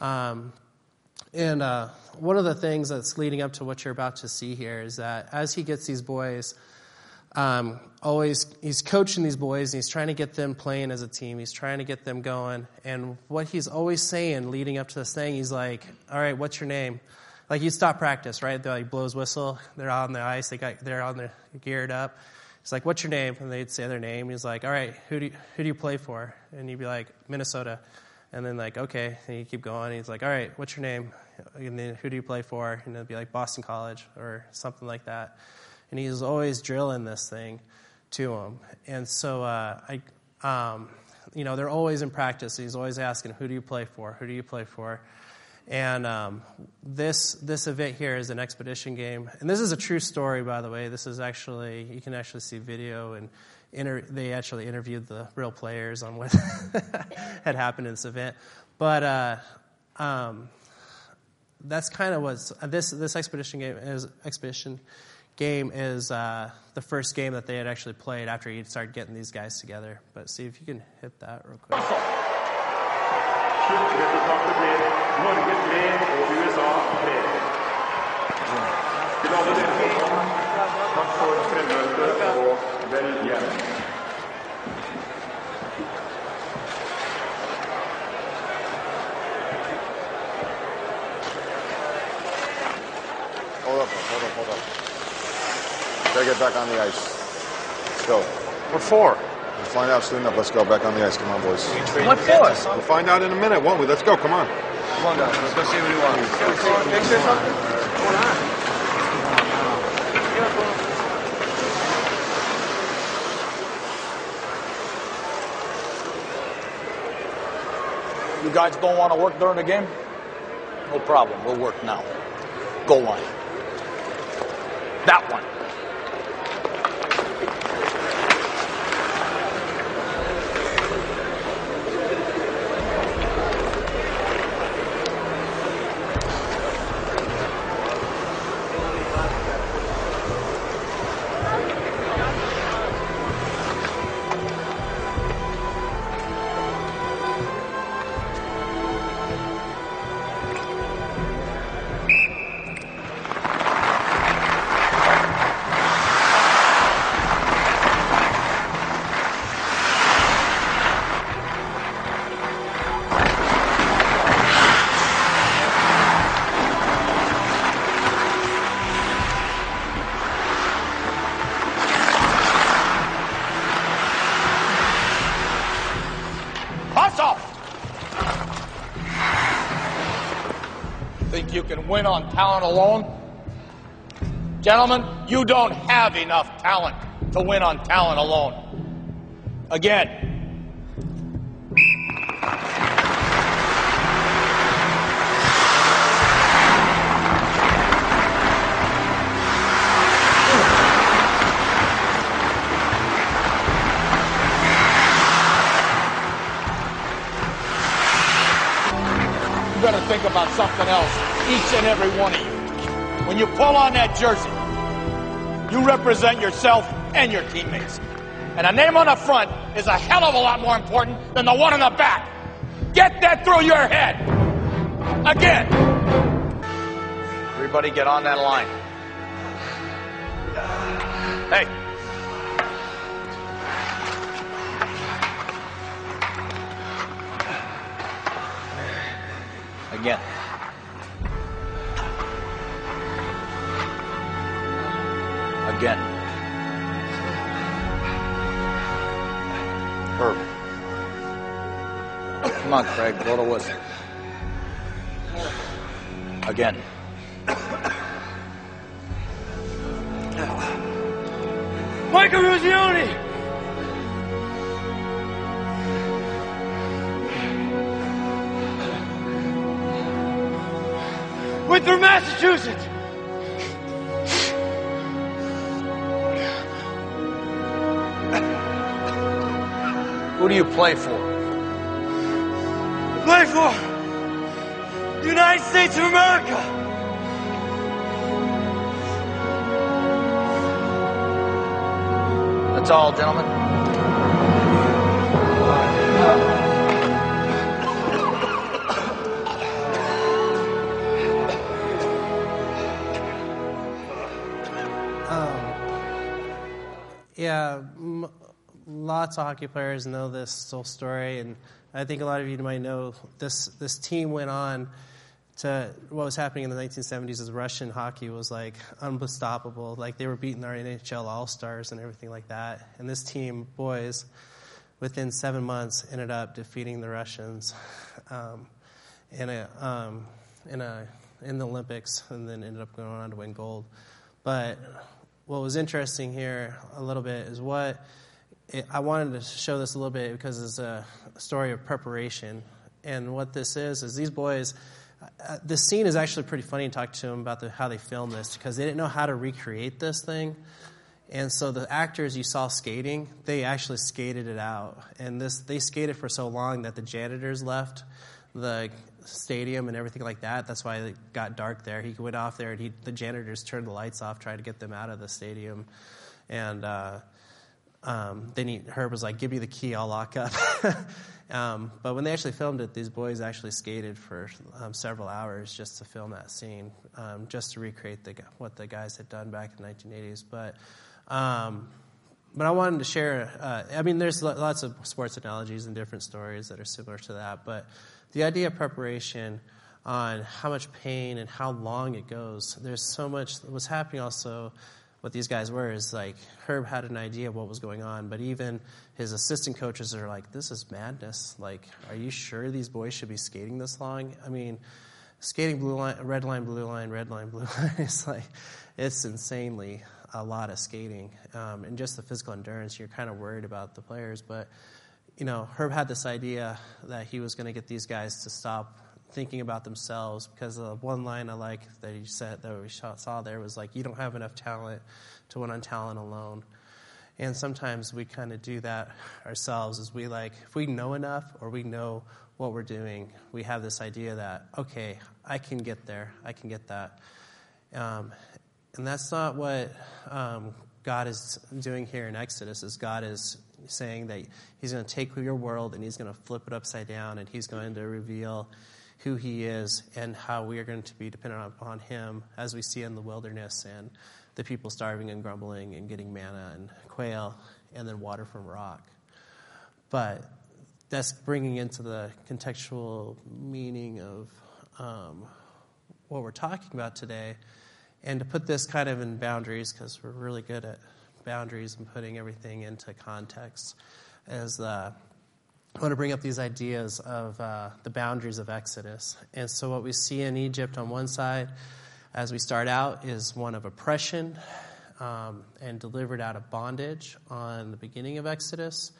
Um, 0.00 0.52
and 1.32 1.62
uh, 1.62 1.88
one 2.18 2.36
of 2.36 2.44
the 2.44 2.54
things 2.54 2.88
that's 2.88 3.16
leading 3.16 3.40
up 3.40 3.54
to 3.54 3.64
what 3.64 3.84
you're 3.84 3.92
about 3.92 4.16
to 4.16 4.28
see 4.28 4.54
here 4.54 4.80
is 4.80 4.96
that 4.96 5.28
as 5.32 5.54
he 5.54 5.62
gets 5.62 5.86
these 5.86 6.02
boys, 6.02 6.54
um, 7.36 7.80
always 8.02 8.46
he's 8.60 8.82
coaching 8.82 9.24
these 9.24 9.36
boys 9.36 9.72
and 9.72 9.78
he's 9.78 9.88
trying 9.88 10.08
to 10.08 10.14
get 10.14 10.34
them 10.34 10.54
playing 10.54 10.90
as 10.90 11.02
a 11.02 11.08
team. 11.08 11.38
He's 11.38 11.52
trying 11.52 11.78
to 11.78 11.84
get 11.84 12.04
them 12.04 12.22
going. 12.22 12.66
And 12.84 13.16
what 13.28 13.48
he's 13.48 13.66
always 13.66 14.02
saying 14.02 14.50
leading 14.50 14.78
up 14.78 14.88
to 14.88 14.98
this 15.00 15.14
thing, 15.14 15.34
he's 15.34 15.50
like, 15.50 15.84
"All 16.10 16.18
right, 16.18 16.36
what's 16.36 16.60
your 16.60 16.68
name?" 16.68 17.00
Like 17.50 17.62
you 17.62 17.70
stop 17.70 17.98
practice, 17.98 18.42
right? 18.42 18.62
They're 18.62 18.72
like 18.72 18.90
blows 18.90 19.16
whistle. 19.16 19.58
They're 19.76 19.90
on 19.90 20.12
the 20.12 20.20
ice. 20.20 20.48
They 20.48 20.58
got 20.58 20.78
they're 20.80 21.02
on 21.02 21.16
the 21.16 21.30
geared 21.60 21.90
up. 21.90 22.16
He's 22.64 22.72
like, 22.72 22.86
"What's 22.86 23.02
your 23.02 23.10
name?" 23.10 23.36
And 23.40 23.52
they'd 23.52 23.70
say 23.70 23.88
their 23.88 24.00
name. 24.00 24.30
He's 24.30 24.42
like, 24.42 24.64
"All 24.64 24.70
right, 24.70 24.94
who 25.10 25.20
do 25.20 25.26
you, 25.26 25.32
who 25.54 25.64
do 25.64 25.66
you 25.66 25.74
play 25.74 25.98
for?" 25.98 26.34
And 26.50 26.70
you'd 26.70 26.78
be 26.78 26.86
like, 26.86 27.08
"Minnesota." 27.28 27.78
And 28.32 28.44
then 28.44 28.56
like, 28.56 28.78
"Okay." 28.78 29.18
And 29.28 29.38
you 29.38 29.44
keep 29.44 29.60
going. 29.60 29.92
He's 29.92 30.08
like, 30.08 30.22
"All 30.22 30.30
right, 30.30 30.50
what's 30.58 30.74
your 30.74 30.80
name?" 30.80 31.12
And 31.56 31.78
then 31.78 31.96
who 31.96 32.08
do 32.08 32.16
you 32.16 32.22
play 32.22 32.40
for? 32.40 32.82
And 32.86 32.96
it'd 32.96 33.06
be 33.06 33.16
like 33.16 33.32
Boston 33.32 33.62
College 33.62 34.06
or 34.16 34.46
something 34.50 34.88
like 34.88 35.04
that. 35.04 35.36
And 35.90 36.00
he's 36.00 36.22
always 36.22 36.62
drilling 36.62 37.04
this 37.04 37.28
thing 37.28 37.60
to 38.12 38.28
them. 38.28 38.60
And 38.86 39.06
so 39.06 39.42
uh, 39.42 39.80
I, 39.86 40.72
um, 40.74 40.88
you 41.34 41.44
know, 41.44 41.56
they're 41.56 41.68
always 41.68 42.00
in 42.00 42.08
practice. 42.08 42.56
He's 42.56 42.76
always 42.76 42.98
asking, 42.98 43.32
"Who 43.32 43.46
do 43.46 43.52
you 43.52 43.62
play 43.62 43.84
for? 43.84 44.16
Who 44.18 44.26
do 44.26 44.32
you 44.32 44.42
play 44.42 44.64
for?" 44.64 45.02
And 45.66 46.06
um, 46.06 46.42
this 46.82 47.34
this 47.34 47.66
event 47.66 47.96
here 47.96 48.16
is 48.16 48.28
an 48.28 48.38
expedition 48.38 48.96
game, 48.96 49.30
and 49.40 49.48
this 49.48 49.60
is 49.60 49.72
a 49.72 49.76
true 49.76 50.00
story, 50.00 50.42
by 50.42 50.60
the 50.60 50.70
way. 50.70 50.88
This 50.88 51.06
is 51.06 51.20
actually 51.20 51.84
you 51.84 52.02
can 52.02 52.12
actually 52.12 52.40
see 52.40 52.58
video, 52.58 53.14
and 53.14 53.30
inter- 53.72 54.02
they 54.02 54.34
actually 54.34 54.66
interviewed 54.66 55.06
the 55.06 55.28
real 55.36 55.50
players 55.50 56.02
on 56.02 56.16
what 56.16 56.32
had 57.44 57.54
happened 57.54 57.86
in 57.86 57.94
this 57.94 58.04
event. 58.04 58.36
But 58.76 59.02
uh, 59.02 59.36
um, 59.96 60.50
that's 61.64 61.88
kind 61.88 62.14
of 62.14 62.20
what 62.20 62.38
this 62.70 62.90
this 62.90 63.16
expedition 63.16 63.60
game 63.60 63.78
is. 63.78 64.06
Expedition 64.26 64.80
game 65.36 65.72
is 65.74 66.10
uh, 66.10 66.50
the 66.74 66.82
first 66.82 67.16
game 67.16 67.32
that 67.32 67.46
they 67.46 67.56
had 67.56 67.66
actually 67.66 67.94
played 67.94 68.28
after 68.28 68.50
he 68.50 68.62
started 68.64 68.92
getting 68.92 69.14
these 69.14 69.30
guys 69.30 69.60
together. 69.60 70.02
But 70.12 70.28
see 70.28 70.44
if 70.44 70.60
you 70.60 70.66
can 70.66 70.82
hit 71.00 71.18
that 71.20 71.48
real 71.48 71.58
quick. 71.58 71.80
Sluttresultatet 73.66 74.56
blir 74.60 74.78
Norge 75.24 75.54
3 75.68 75.84
og 76.14 76.32
USA 76.36 76.70
3. 77.04 77.14
Til 79.22 79.34
alle 79.38 79.54
dere 79.58 79.72
som 79.78 79.94
kom, 80.00 80.32
takk 80.96 81.14
for 81.20 81.38
fremmøtet 81.52 82.22
og 82.28 82.58
vel 82.92 83.08
hjem. 83.24 83.46
Hold 93.64 93.80
up, 93.80 93.88
hold 94.12 94.24
up, 94.28 94.34
hold 94.36 94.48
up. 94.48 94.62
Gotta 96.12 96.24
get 96.26 96.38
back 96.38 96.54
on 96.56 96.68
the 96.68 96.82
ice. 96.88 97.02
Let's 97.86 98.06
go. 98.06 98.20
What 98.72 98.82
for? 98.82 99.33
We'll 99.74 99.82
find 99.82 99.92
out 99.92 100.04
soon 100.04 100.20
enough. 100.20 100.36
Let's 100.36 100.52
go 100.52 100.64
back 100.64 100.84
on 100.84 100.94
the 100.94 101.04
ice. 101.04 101.16
Come 101.16 101.30
on, 101.30 101.42
boys. 101.42 101.66
What 102.06 102.16
for? 102.20 102.70
We'll 102.70 102.80
find 102.82 103.08
out 103.08 103.22
in 103.22 103.32
a 103.32 103.34
minute, 103.34 103.60
won't 103.60 103.80
we? 103.80 103.86
Let's 103.86 104.04
go. 104.04 104.16
Come 104.16 104.32
on. 104.32 104.46
Come 104.46 105.06
on, 105.06 105.18
guys. 105.18 105.36
Let's 105.36 105.54
go 105.54 105.64
see 105.64 105.78
what 105.82 105.90
he 105.90 105.96
wants. 105.98 106.30
Picture 106.94 107.18
something? 107.18 107.54
What's 107.74 107.88
going 107.98 108.14
on? 108.14 108.54
You 118.44 118.50
guys 118.54 118.76
don't 118.76 118.96
want 118.96 119.12
to 119.12 119.18
work 119.18 119.36
during 119.40 119.56
the 119.56 119.64
game? 119.64 119.88
No 120.92 121.00
problem. 121.00 121.44
We'll 121.44 121.56
work 121.58 121.82
now. 121.82 122.04
Goal 122.86 123.02
line. 123.02 123.24
Win 181.94 182.06
on 182.06 182.28
talent 182.32 182.64
alone? 182.64 183.04
Gentlemen, 184.60 185.04
you 185.28 185.44
don't 185.44 185.70
have 185.70 186.16
enough 186.16 186.60
talent 186.60 186.96
to 187.32 187.40
win 187.40 187.62
on 187.62 187.84
talent 187.84 188.18
alone. 188.18 188.52
Again. 189.70 190.08
You 209.76 209.80
better 209.80 210.00
think 210.08 210.24
about 210.24 210.48
something 210.56 210.88
else, 210.88 211.23
each 211.48 211.72
and 211.74 211.86
every 211.86 212.08
one 212.18 212.32
of 212.32 212.40
you. 212.40 213.26
When 213.26 213.38
you 213.38 213.46
pull 213.46 213.76
on 213.76 213.92
that 213.94 214.16
jersey, 214.16 214.50
you 215.74 215.86
represent 215.86 216.40
yourself 216.40 216.84
and 217.14 217.32
your 217.32 217.42
teammates. 217.50 217.98
And 218.56 218.66
a 218.66 218.72
name 218.72 218.96
on 218.96 219.06
the 219.06 219.16
front 219.16 219.50
is 219.76 219.86
a 219.86 219.98
hell 219.98 220.24
of 220.24 220.34
a 220.34 220.38
lot 220.38 220.60
more 220.60 220.76
important 220.76 221.34
than 221.34 221.44
the 221.44 221.54
one 221.54 221.72
on 221.72 221.80
the 221.80 221.96
back. 221.96 222.30
Get 222.92 223.20
that 223.22 223.44
through 223.44 223.64
your 223.64 223.76
head. 223.76 224.20
Again. 225.26 225.66
Everybody 227.56 227.90
get 227.90 228.06
on 228.06 228.24
that 228.24 228.38
line. 228.38 228.68
Hey. 231.50 231.66
Again. 239.98 240.33
Again. 245.84 245.98
Herb. 250.16 250.38
Come 252.62 252.72
on, 252.72 252.84
Craig, 252.86 253.22
blow 253.22 253.36
the 253.36 253.42
whistle. 253.42 253.76
Again. 256.48 256.76
Mike 262.14 262.32
Eruzione! 262.32 263.06
Winthrop, 271.68 272.00
Massachusetts! 272.00 272.93
Who 280.44 280.50
do 280.50 280.56
you 280.56 280.64
play 280.66 280.94
for? 280.94 281.16
Play 283.24 283.46
for 283.46 283.72
the 285.22 285.28
United 285.28 285.64
States 285.64 285.96
of 285.96 286.04
America! 286.04 286.60
That's 292.74 292.90
all, 292.90 293.12
gentlemen. 293.16 293.46
Um, 305.30 305.56
yeah, 307.34 307.76
m- 307.78 307.93
lots 309.04 309.38
of 309.38 309.44
hockey 309.44 309.66
players 309.66 310.06
know 310.06 310.28
this 310.28 310.70
whole 310.70 310.84
story, 310.84 311.38
and 311.38 311.56
I 311.92 312.04
think 312.04 312.22
a 312.22 312.24
lot 312.24 312.40
of 312.40 312.48
you 312.48 312.58
might 312.58 312.80
know 312.80 313.14
this. 313.38 313.66
This 313.66 313.98
team 313.98 314.32
went 314.32 314.50
on 314.50 314.88
to 315.58 315.90
what 316.08 316.24
was 316.24 316.34
happening 316.34 316.64
in 316.64 316.70
the 316.70 316.76
1970s 316.76 317.40
as 317.40 317.50
Russian 317.50 317.90
hockey 317.90 318.28
was 318.28 318.50
like 318.50 318.74
unstoppable. 319.00 319.94
Like 319.96 320.16
they 320.16 320.26
were 320.26 320.36
beating 320.36 320.64
our 320.64 320.74
NHL 320.74 321.24
All 321.24 321.46
Stars 321.46 321.92
and 321.92 322.00
everything 322.00 322.30
like 322.30 322.48
that. 322.48 322.88
And 322.98 323.08
this 323.08 323.22
team, 323.22 323.68
boys, 323.76 324.24
within 324.98 325.30
seven 325.30 325.62
months, 325.62 326.06
ended 326.10 326.30
up 326.30 326.54
defeating 326.54 327.00
the 327.00 327.08
Russians 327.08 327.74
um, 328.30 328.66
in 329.30 329.50
a 329.50 329.68
um, 329.80 330.26
in 330.68 330.80
a 330.80 331.06
in 331.42 331.58
the 331.58 331.66
Olympics, 331.66 332.22
and 332.30 332.48
then 332.48 332.64
ended 332.64 332.80
up 332.80 332.96
going 332.96 333.08
on 333.08 333.30
to 333.30 333.36
win 333.36 333.52
gold. 333.52 333.84
But 334.42 334.78
what 335.46 335.60
was 335.60 335.76
interesting 335.76 336.32
here 336.32 336.76
a 336.96 337.02
little 337.02 337.22
bit 337.22 337.46
is 337.48 337.60
what 337.60 338.00
it, 338.68 338.86
I 338.90 339.00
wanted 339.00 339.32
to 339.32 339.40
show 339.40 339.78
this 339.78 339.94
a 339.94 339.98
little 339.98 340.10
bit 340.10 340.32
because 340.32 340.62
it's 340.62 340.78
a 340.78 341.04
story 341.38 341.72
of 341.72 341.84
preparation. 341.84 342.62
And 343.02 343.34
what 343.34 343.52
this 343.52 343.76
is 343.76 344.02
is 344.02 344.14
these 344.14 344.30
boys. 344.30 344.74
Uh, 345.22 345.58
the 345.64 345.76
scene 345.76 346.06
is 346.06 346.16
actually 346.16 346.42
pretty 346.42 346.64
funny 346.64 346.88
to 346.88 346.92
talk 346.92 347.12
to 347.12 347.26
them 347.26 347.40
about 347.40 347.60
the, 347.60 347.70
how 347.70 347.88
they 347.88 347.98
filmed 347.98 348.32
this 348.32 348.56
because 348.56 348.76
they 348.76 348.84
didn't 348.84 348.96
know 348.96 349.06
how 349.06 349.26
to 349.26 349.34
recreate 349.34 349.98
this 349.98 350.22
thing. 350.22 350.56
And 351.30 351.50
so 351.50 351.72
the 351.72 351.90
actors 351.90 352.36
you 352.36 352.42
saw 352.42 352.68
skating, 352.68 353.28
they 353.44 353.64
actually 353.64 353.96
skated 353.98 354.46
it 354.46 354.58
out. 354.58 354.98
And 355.18 355.40
this 355.40 355.60
they 355.60 355.78
skated 355.78 356.16
for 356.16 356.28
so 356.28 356.48
long 356.48 356.82
that 356.82 356.94
the 356.94 357.02
janitors 357.02 357.62
left 357.62 358.04
the 358.54 358.90
stadium 359.24 359.88
and 359.88 359.96
everything 359.96 360.22
like 360.22 360.42
that. 360.42 360.66
That's 360.66 360.84
why 360.84 360.96
it 360.98 361.16
got 361.32 361.56
dark 361.56 361.84
there. 361.84 362.02
He 362.02 362.14
went 362.18 362.36
off 362.36 362.56
there 362.56 362.72
and 362.72 362.80
he, 362.80 362.92
the 363.04 363.12
janitors 363.12 363.64
turned 363.64 363.86
the 363.86 363.92
lights 363.92 364.22
off, 364.22 364.38
tried 364.38 364.56
to 364.56 364.62
get 364.62 364.78
them 364.78 364.92
out 364.92 365.10
of 365.10 365.18
the 365.18 365.28
stadium. 365.28 365.86
And 366.48 366.84
uh, 366.84 367.20
um, 368.04 368.52
then 368.54 368.68
he, 368.68 368.82
Herb 368.86 369.10
was 369.10 369.22
like, 369.22 369.38
"Give 369.38 369.50
me 369.50 369.58
the 369.58 369.66
key, 369.66 369.94
I'll 369.94 370.06
lock 370.06 370.36
up." 370.36 370.52
um, 371.50 371.90
but 372.02 372.14
when 372.14 372.24
they 372.24 372.32
actually 372.32 372.52
filmed 372.52 372.80
it, 372.80 372.94
these 372.94 373.08
boys 373.08 373.40
actually 373.40 373.72
skated 373.72 374.18
for 374.18 374.50
um, 374.80 374.94
several 374.94 375.28
hours 375.28 375.74
just 375.74 375.98
to 375.98 376.04
film 376.04 376.30
that 376.32 376.50
scene, 376.50 376.92
um, 377.16 377.46
just 377.48 377.72
to 377.72 377.80
recreate 377.80 378.24
the, 378.24 378.34
what 378.58 378.76
the 378.76 378.86
guys 378.86 379.16
had 379.16 379.28
done 379.28 379.50
back 379.50 379.72
in 379.78 379.82
the 379.82 379.90
1980s. 379.90 380.44
But 380.48 380.76
um, 381.28 381.88
but 382.54 382.66
I 382.66 382.70
wanted 382.70 382.98
to 382.98 383.04
share. 383.04 383.50
Uh, 383.58 383.82
I 383.94 384.02
mean, 384.02 384.18
there's 384.18 384.42
lots 384.42 384.82
of 384.82 384.94
sports 385.02 385.36
analogies 385.36 385.86
and 385.86 385.94
different 385.94 386.22
stories 386.22 386.68
that 386.68 386.78
are 386.78 386.84
similar 386.84 387.18
to 387.18 387.34
that, 387.34 387.64
but 387.64 387.86
the 388.32 388.44
idea 388.44 388.66
of 388.66 388.76
preparation 388.76 389.60
on 390.04 390.42
how 390.42 390.68
much 390.68 390.92
pain 390.92 391.38
and 391.38 391.48
how 391.48 391.70
long 391.70 392.14
it 392.14 392.26
goes. 392.26 392.76
There's 392.82 393.02
so 393.02 393.28
much. 393.28 393.56
What's 393.66 393.86
happening 393.86 394.20
also 394.20 394.72
what 395.24 395.32
these 395.32 395.48
guys 395.48 395.72
were 395.72 395.90
is 395.90 396.12
like 396.12 396.36
Herb 396.66 396.84
had 396.84 397.04
an 397.04 397.16
idea 397.16 397.48
of 397.48 397.54
what 397.54 397.66
was 397.66 397.78
going 397.78 398.02
on, 398.02 398.28
but 398.28 398.42
even 398.42 398.78
his 399.14 399.32
assistant 399.32 399.78
coaches 399.78 400.14
are 400.14 400.28
like, 400.28 400.52
"This 400.52 400.70
is 400.70 400.90
madness. 400.90 401.56
Like, 401.58 401.88
are 402.10 402.14
you 402.14 402.30
sure 402.30 402.70
these 402.70 402.90
boys 402.90 403.14
should 403.14 403.30
be 403.30 403.38
skating 403.38 403.78
this 403.78 403.98
long? 404.02 404.36
I 404.44 404.50
mean, 404.50 404.78
skating 405.40 405.78
blue 405.78 405.94
line, 405.94 406.18
red 406.20 406.44
line, 406.44 406.64
blue 406.64 406.84
line, 406.84 407.08
red 407.08 407.30
line, 407.30 407.48
blue 407.54 407.64
line. 407.78 407.92
It's 407.96 408.28
like 408.28 408.44
it's 408.98 409.24
insanely 409.24 410.02
a 410.34 410.44
lot 410.44 410.68
of 410.68 410.78
skating, 410.78 411.30
um, 411.54 411.84
and 411.84 411.96
just 411.96 412.16
the 412.16 412.22
physical 412.22 412.52
endurance. 412.52 412.98
You're 412.98 413.08
kind 413.08 413.30
of 413.30 413.38
worried 413.38 413.64
about 413.64 413.94
the 413.94 414.02
players, 414.02 414.42
but 414.42 414.68
you 415.38 415.46
know, 415.46 415.66
Herb 415.74 415.90
had 415.90 416.06
this 416.06 416.26
idea 416.26 416.78
that 417.04 417.28
he 417.28 417.40
was 417.40 417.54
going 417.54 417.64
to 417.64 417.72
get 417.72 417.86
these 417.86 418.04
guys 418.04 418.42
to 418.42 418.50
stop 418.50 418.98
thinking 419.34 419.60
about 419.60 419.84
themselves 419.84 420.46
because 420.46 420.76
the 420.76 420.94
one 420.96 421.24
line 421.24 421.50
I 421.50 421.54
like 421.54 421.80
that 422.00 422.14
he 422.14 422.24
said 422.24 422.62
that 422.62 422.80
we 422.80 422.88
saw 422.88 423.42
there 423.42 423.60
was 423.60 423.76
like, 423.76 423.94
"You 423.94 424.02
don't 424.02 424.16
have 424.16 424.36
enough 424.36 424.54
talent 424.54 425.02
to 425.50 425.58
win 425.58 425.70
on 425.70 425.80
talent 425.80 426.18
alone." 426.18 426.64
And 427.38 427.56
sometimes 427.56 428.14
we 428.14 428.24
kind 428.24 428.52
of 428.52 428.62
do 428.62 428.80
that 428.80 429.10
ourselves. 429.44 429.98
Is 429.98 430.14
we 430.14 430.28
like 430.28 430.52
if 430.66 430.74
we 430.74 430.86
know 430.86 431.14
enough 431.14 431.44
or 431.60 431.68
we 431.68 431.82
know 431.82 432.22
what 432.56 432.72
we're 432.72 432.84
doing, 432.84 433.32
we 433.52 433.64
have 433.64 433.82
this 433.82 434.00
idea 434.00 434.36
that 434.36 434.66
okay, 434.78 435.18
I 435.44 435.58
can 435.58 435.78
get 435.78 436.06
there, 436.06 436.32
I 436.44 436.52
can 436.52 436.70
get 436.70 436.86
that, 436.88 437.18
um, 437.92 438.32
and 438.96 439.06
that's 439.06 439.32
not 439.32 439.56
what 439.56 439.92
um, 440.30 440.74
God 441.02 441.26
is 441.26 441.58
doing 441.80 442.06
here 442.06 442.28
in 442.28 442.36
Exodus. 442.36 442.82
Is 442.84 442.96
God 442.96 443.24
is 443.24 443.58
saying 443.86 444.28
that 444.28 444.42
He's 444.80 444.92
going 444.92 445.04
to 445.04 445.14
take 445.14 445.34
your 445.36 445.54
world 445.54 445.94
and 445.94 446.04
He's 446.04 446.16
going 446.16 446.32
to 446.32 446.40
flip 446.42 446.62
it 446.66 446.72
upside 446.72 447.08
down 447.08 447.38
and 447.38 447.48
He's 447.48 447.66
going 447.66 447.94
to 447.94 448.02
reveal 448.02 448.68
who 449.24 449.36
he 449.36 449.64
is 449.64 450.02
and 450.14 450.36
how 450.36 450.64
we 450.64 450.78
are 450.78 450.84
going 450.84 451.02
to 451.02 451.14
be 451.14 451.30
dependent 451.30 451.66
upon 451.66 451.98
him 451.98 452.44
as 452.58 452.74
we 452.74 452.82
see 452.82 453.02
in 453.02 453.14
the 453.14 453.22
wilderness 453.22 453.86
and 453.86 454.10
the 454.54 454.62
people 454.62 454.90
starving 454.90 455.30
and 455.30 455.42
grumbling 455.42 455.94
and 455.94 456.08
getting 456.08 456.32
manna 456.32 456.72
and 456.74 456.90
quail 457.08 457.58
and 457.94 458.06
then 458.06 458.20
water 458.20 458.44
from 458.44 458.66
rock. 458.66 459.00
But 460.10 460.44
that's 461.08 461.32
bringing 461.32 461.76
into 461.76 462.02
the 462.02 462.30
contextual 462.48 463.36
meaning 463.50 464.20
of 464.20 464.50
um, 464.98 465.46
what 466.28 466.42
we're 466.42 466.50
talking 466.50 466.90
about 466.92 467.16
today. 467.16 467.56
And 468.22 468.40
to 468.40 468.44
put 468.44 468.66
this 468.66 468.86
kind 468.86 469.08
of 469.08 469.20
in 469.20 469.38
boundaries, 469.38 469.92
because 469.92 470.22
we're 470.22 470.30
really 470.30 470.62
good 470.62 470.84
at 470.84 470.98
boundaries 471.44 471.96
and 471.98 472.06
putting 472.12 472.36
everything 472.36 472.82
into 472.82 473.14
context, 473.14 473.96
is 474.48 474.76
the 474.76 475.14
I 475.96 476.00
want 476.00 476.10
to 476.10 476.16
bring 476.16 476.32
up 476.32 476.40
these 476.40 476.58
ideas 476.58 477.20
of 477.20 477.60
uh, 477.60 477.90
the 478.02 478.10
boundaries 478.10 478.58
of 478.58 478.68
Exodus. 478.68 479.36
And 479.52 479.70
so, 479.70 479.90
what 479.90 480.02
we 480.02 480.12
see 480.12 480.42
in 480.42 480.56
Egypt 480.56 480.98
on 480.98 481.08
one 481.08 481.28
side, 481.28 481.68
as 482.34 482.50
we 482.50 482.58
start 482.58 482.88
out, 482.88 483.24
is 483.24 483.54
one 483.54 483.76
of 483.76 483.84
oppression 483.84 484.58
um, 485.20 485.62
and 485.80 486.00
delivered 486.00 486.40
out 486.40 486.56
of 486.56 486.68
bondage 486.68 487.36
on 487.48 487.92
the 487.92 487.96
beginning 487.96 488.38
of 488.38 488.46
Exodus. 488.46 489.12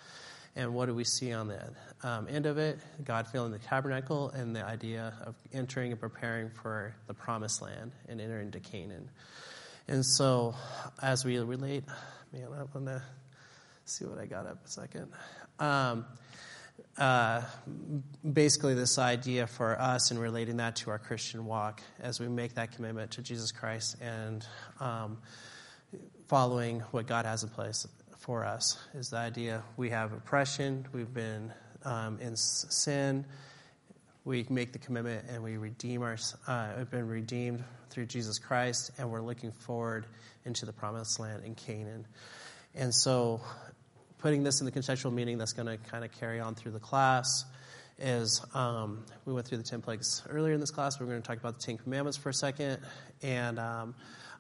And 0.57 0.75
what 0.75 0.87
do 0.87 0.95
we 0.95 1.05
see 1.05 1.33
on 1.33 1.47
the 1.47 1.61
um, 2.03 2.27
end 2.29 2.45
of 2.45 2.59
it? 2.59 2.81
God 3.05 3.29
filling 3.29 3.53
the 3.53 3.61
tabernacle 3.61 4.31
and 4.31 4.55
the 4.55 4.65
idea 4.65 5.15
of 5.25 5.37
entering 5.53 5.93
and 5.93 6.01
preparing 6.01 6.51
for 6.51 6.93
the 7.07 7.15
promised 7.15 7.63
land 7.63 7.93
and 8.09 8.21
entering 8.21 8.47
into 8.47 8.59
Canaan. 8.59 9.09
And 9.87 10.05
so, 10.05 10.57
as 11.01 11.25
we 11.25 11.39
relate, 11.39 11.85
man, 12.33 12.49
I'm 12.59 12.67
going 12.73 12.87
to 12.87 13.03
see 13.85 14.07
what 14.07 14.19
I 14.19 14.27
got 14.27 14.47
up 14.47 14.59
a 14.65 14.69
second. 14.69 15.13
Um, 15.61 16.05
uh, 16.99 17.43
basically 18.33 18.75
this 18.75 18.99
idea 18.99 19.47
for 19.47 19.81
us 19.81 20.11
and 20.11 20.21
relating 20.21 20.59
that 20.59 20.77
to 20.77 20.91
our 20.91 20.99
Christian 20.99 21.45
walk 21.45 21.83
as 22.01 22.21
we 22.21 22.29
make 22.29 22.55
that 22.55 22.73
commitment 22.73 23.13
to 23.13 23.23
Jesus 23.23 23.51
Christ 23.53 23.97
and 24.01 24.47
um, 24.81 25.19
following 26.29 26.81
what 26.91 27.07
God 27.07 27.27
has 27.27 27.43
in 27.43 27.49
place 27.49 27.87
for 28.19 28.45
us 28.45 28.79
is 28.95 29.11
the 29.11 29.19
idea 29.19 29.63
we 29.77 29.91
have 29.91 30.13
oppression, 30.13 30.87
we've 30.93 31.13
been 31.13 31.53
um, 31.85 32.19
in 32.21 32.37
sin, 32.37 33.25
we 34.25 34.47
make 34.49 34.73
the 34.73 34.79
commitment 34.79 35.27
and 35.29 35.43
we 35.43 35.57
redeem 35.57 36.03
our, 36.03 36.17
uh, 36.47 36.77
have 36.77 36.91
been 36.91 37.09
redeemed 37.09 37.63
through 37.91 38.07
Jesus 38.07 38.39
Christ, 38.39 38.91
and 38.99 39.11
we're 39.11 39.21
looking 39.21 39.53
forward 39.53 40.07
into 40.45 40.65
the 40.65 40.73
promised 40.73 41.21
land 41.21 41.45
in 41.45 41.55
Canaan. 41.55 42.07
And 42.75 42.95
so 42.95 43.41
putting 44.25 44.43
this 44.43 44.61
in 44.61 44.65
the 44.65 44.73
contextual 44.73 45.13
meaning 45.13 45.37
that's 45.37 45.53
going 45.53 45.67
to 45.67 45.77
kind 45.91 46.03
of 46.03 46.11
carry 46.13 46.41
on 46.41 46.55
through 46.55 46.73
the 46.73 46.79
class 46.79 47.45
is 47.99 48.41
um, 48.55 49.05
we 49.27 49.35
went 49.35 49.47
through 49.47 49.59
the 49.59 49.63
10 49.63 49.83
plagues 49.83 50.23
earlier 50.31 50.55
in 50.55 50.61
this 50.61 50.71
class. 50.71 50.99
We're 50.99 51.05
going 51.05 51.21
to 51.21 51.29
talk 51.29 51.37
about 51.37 51.61
the 51.61 51.67
Ten 51.67 51.77
Commandments 51.77 52.17
for 52.17 52.31
a 52.31 52.35
second. 52.35 52.79
And 53.23 53.59
um, 53.59 53.95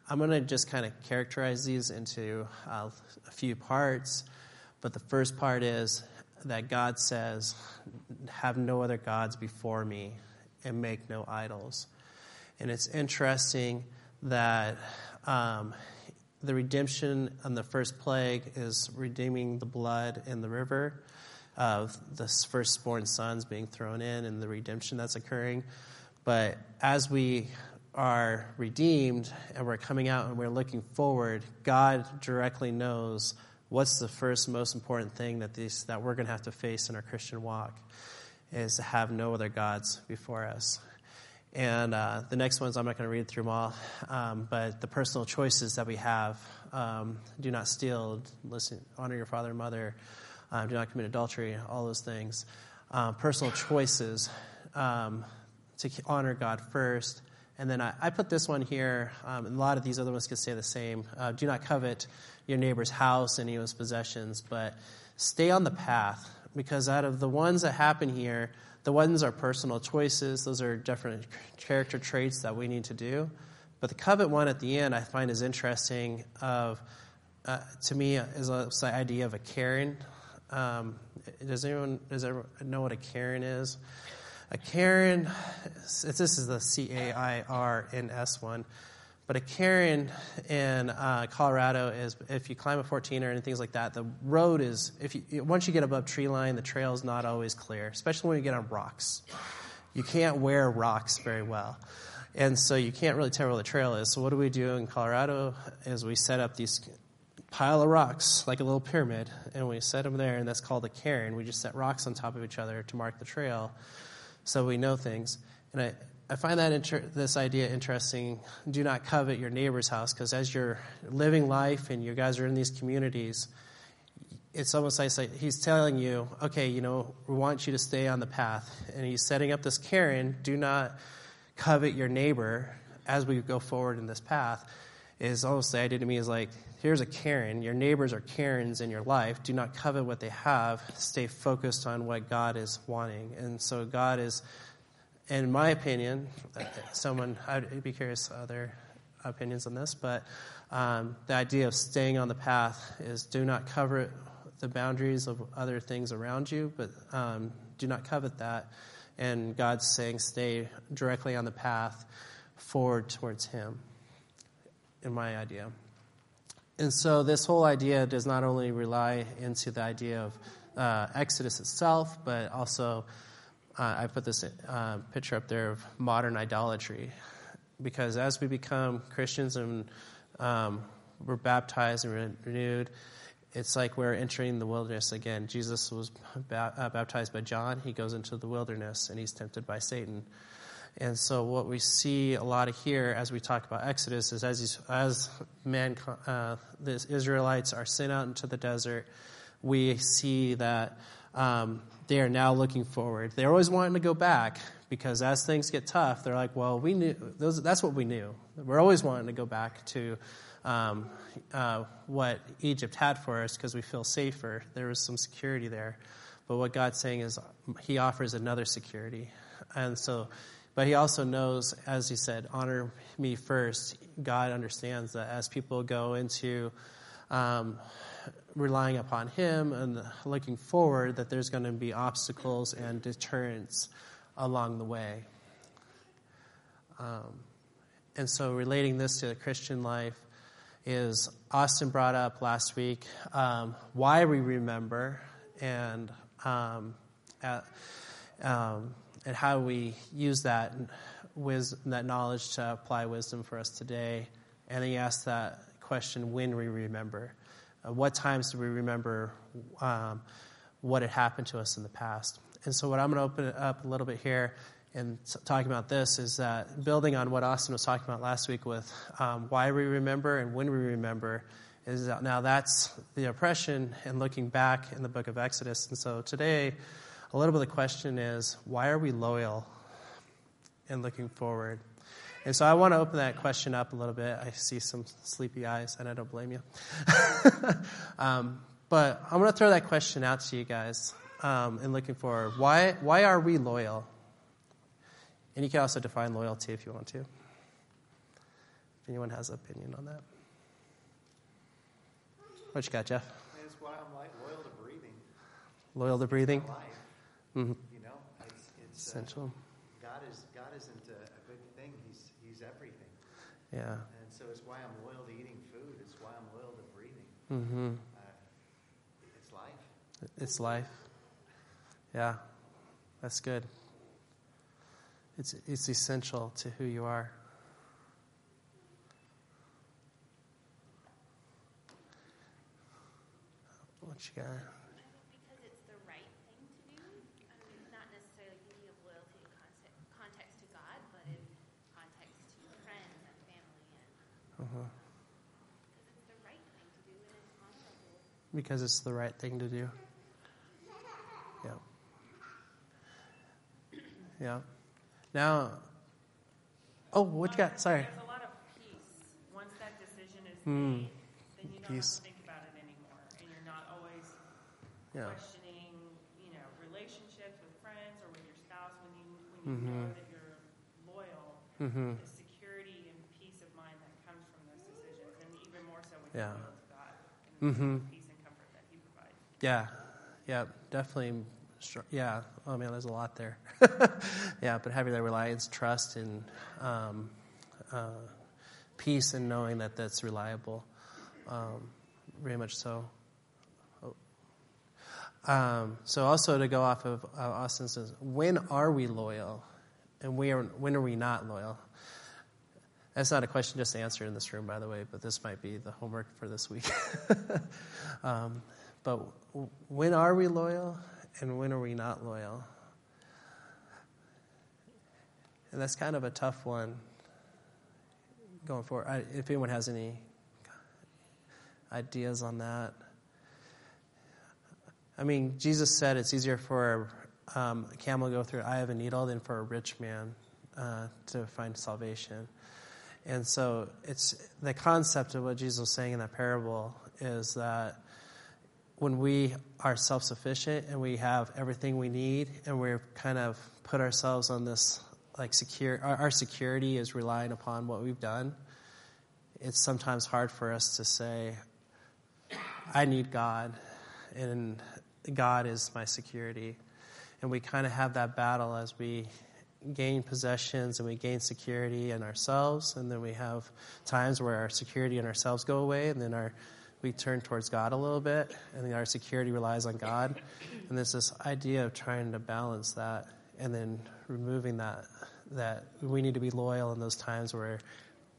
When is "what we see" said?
191.43-192.35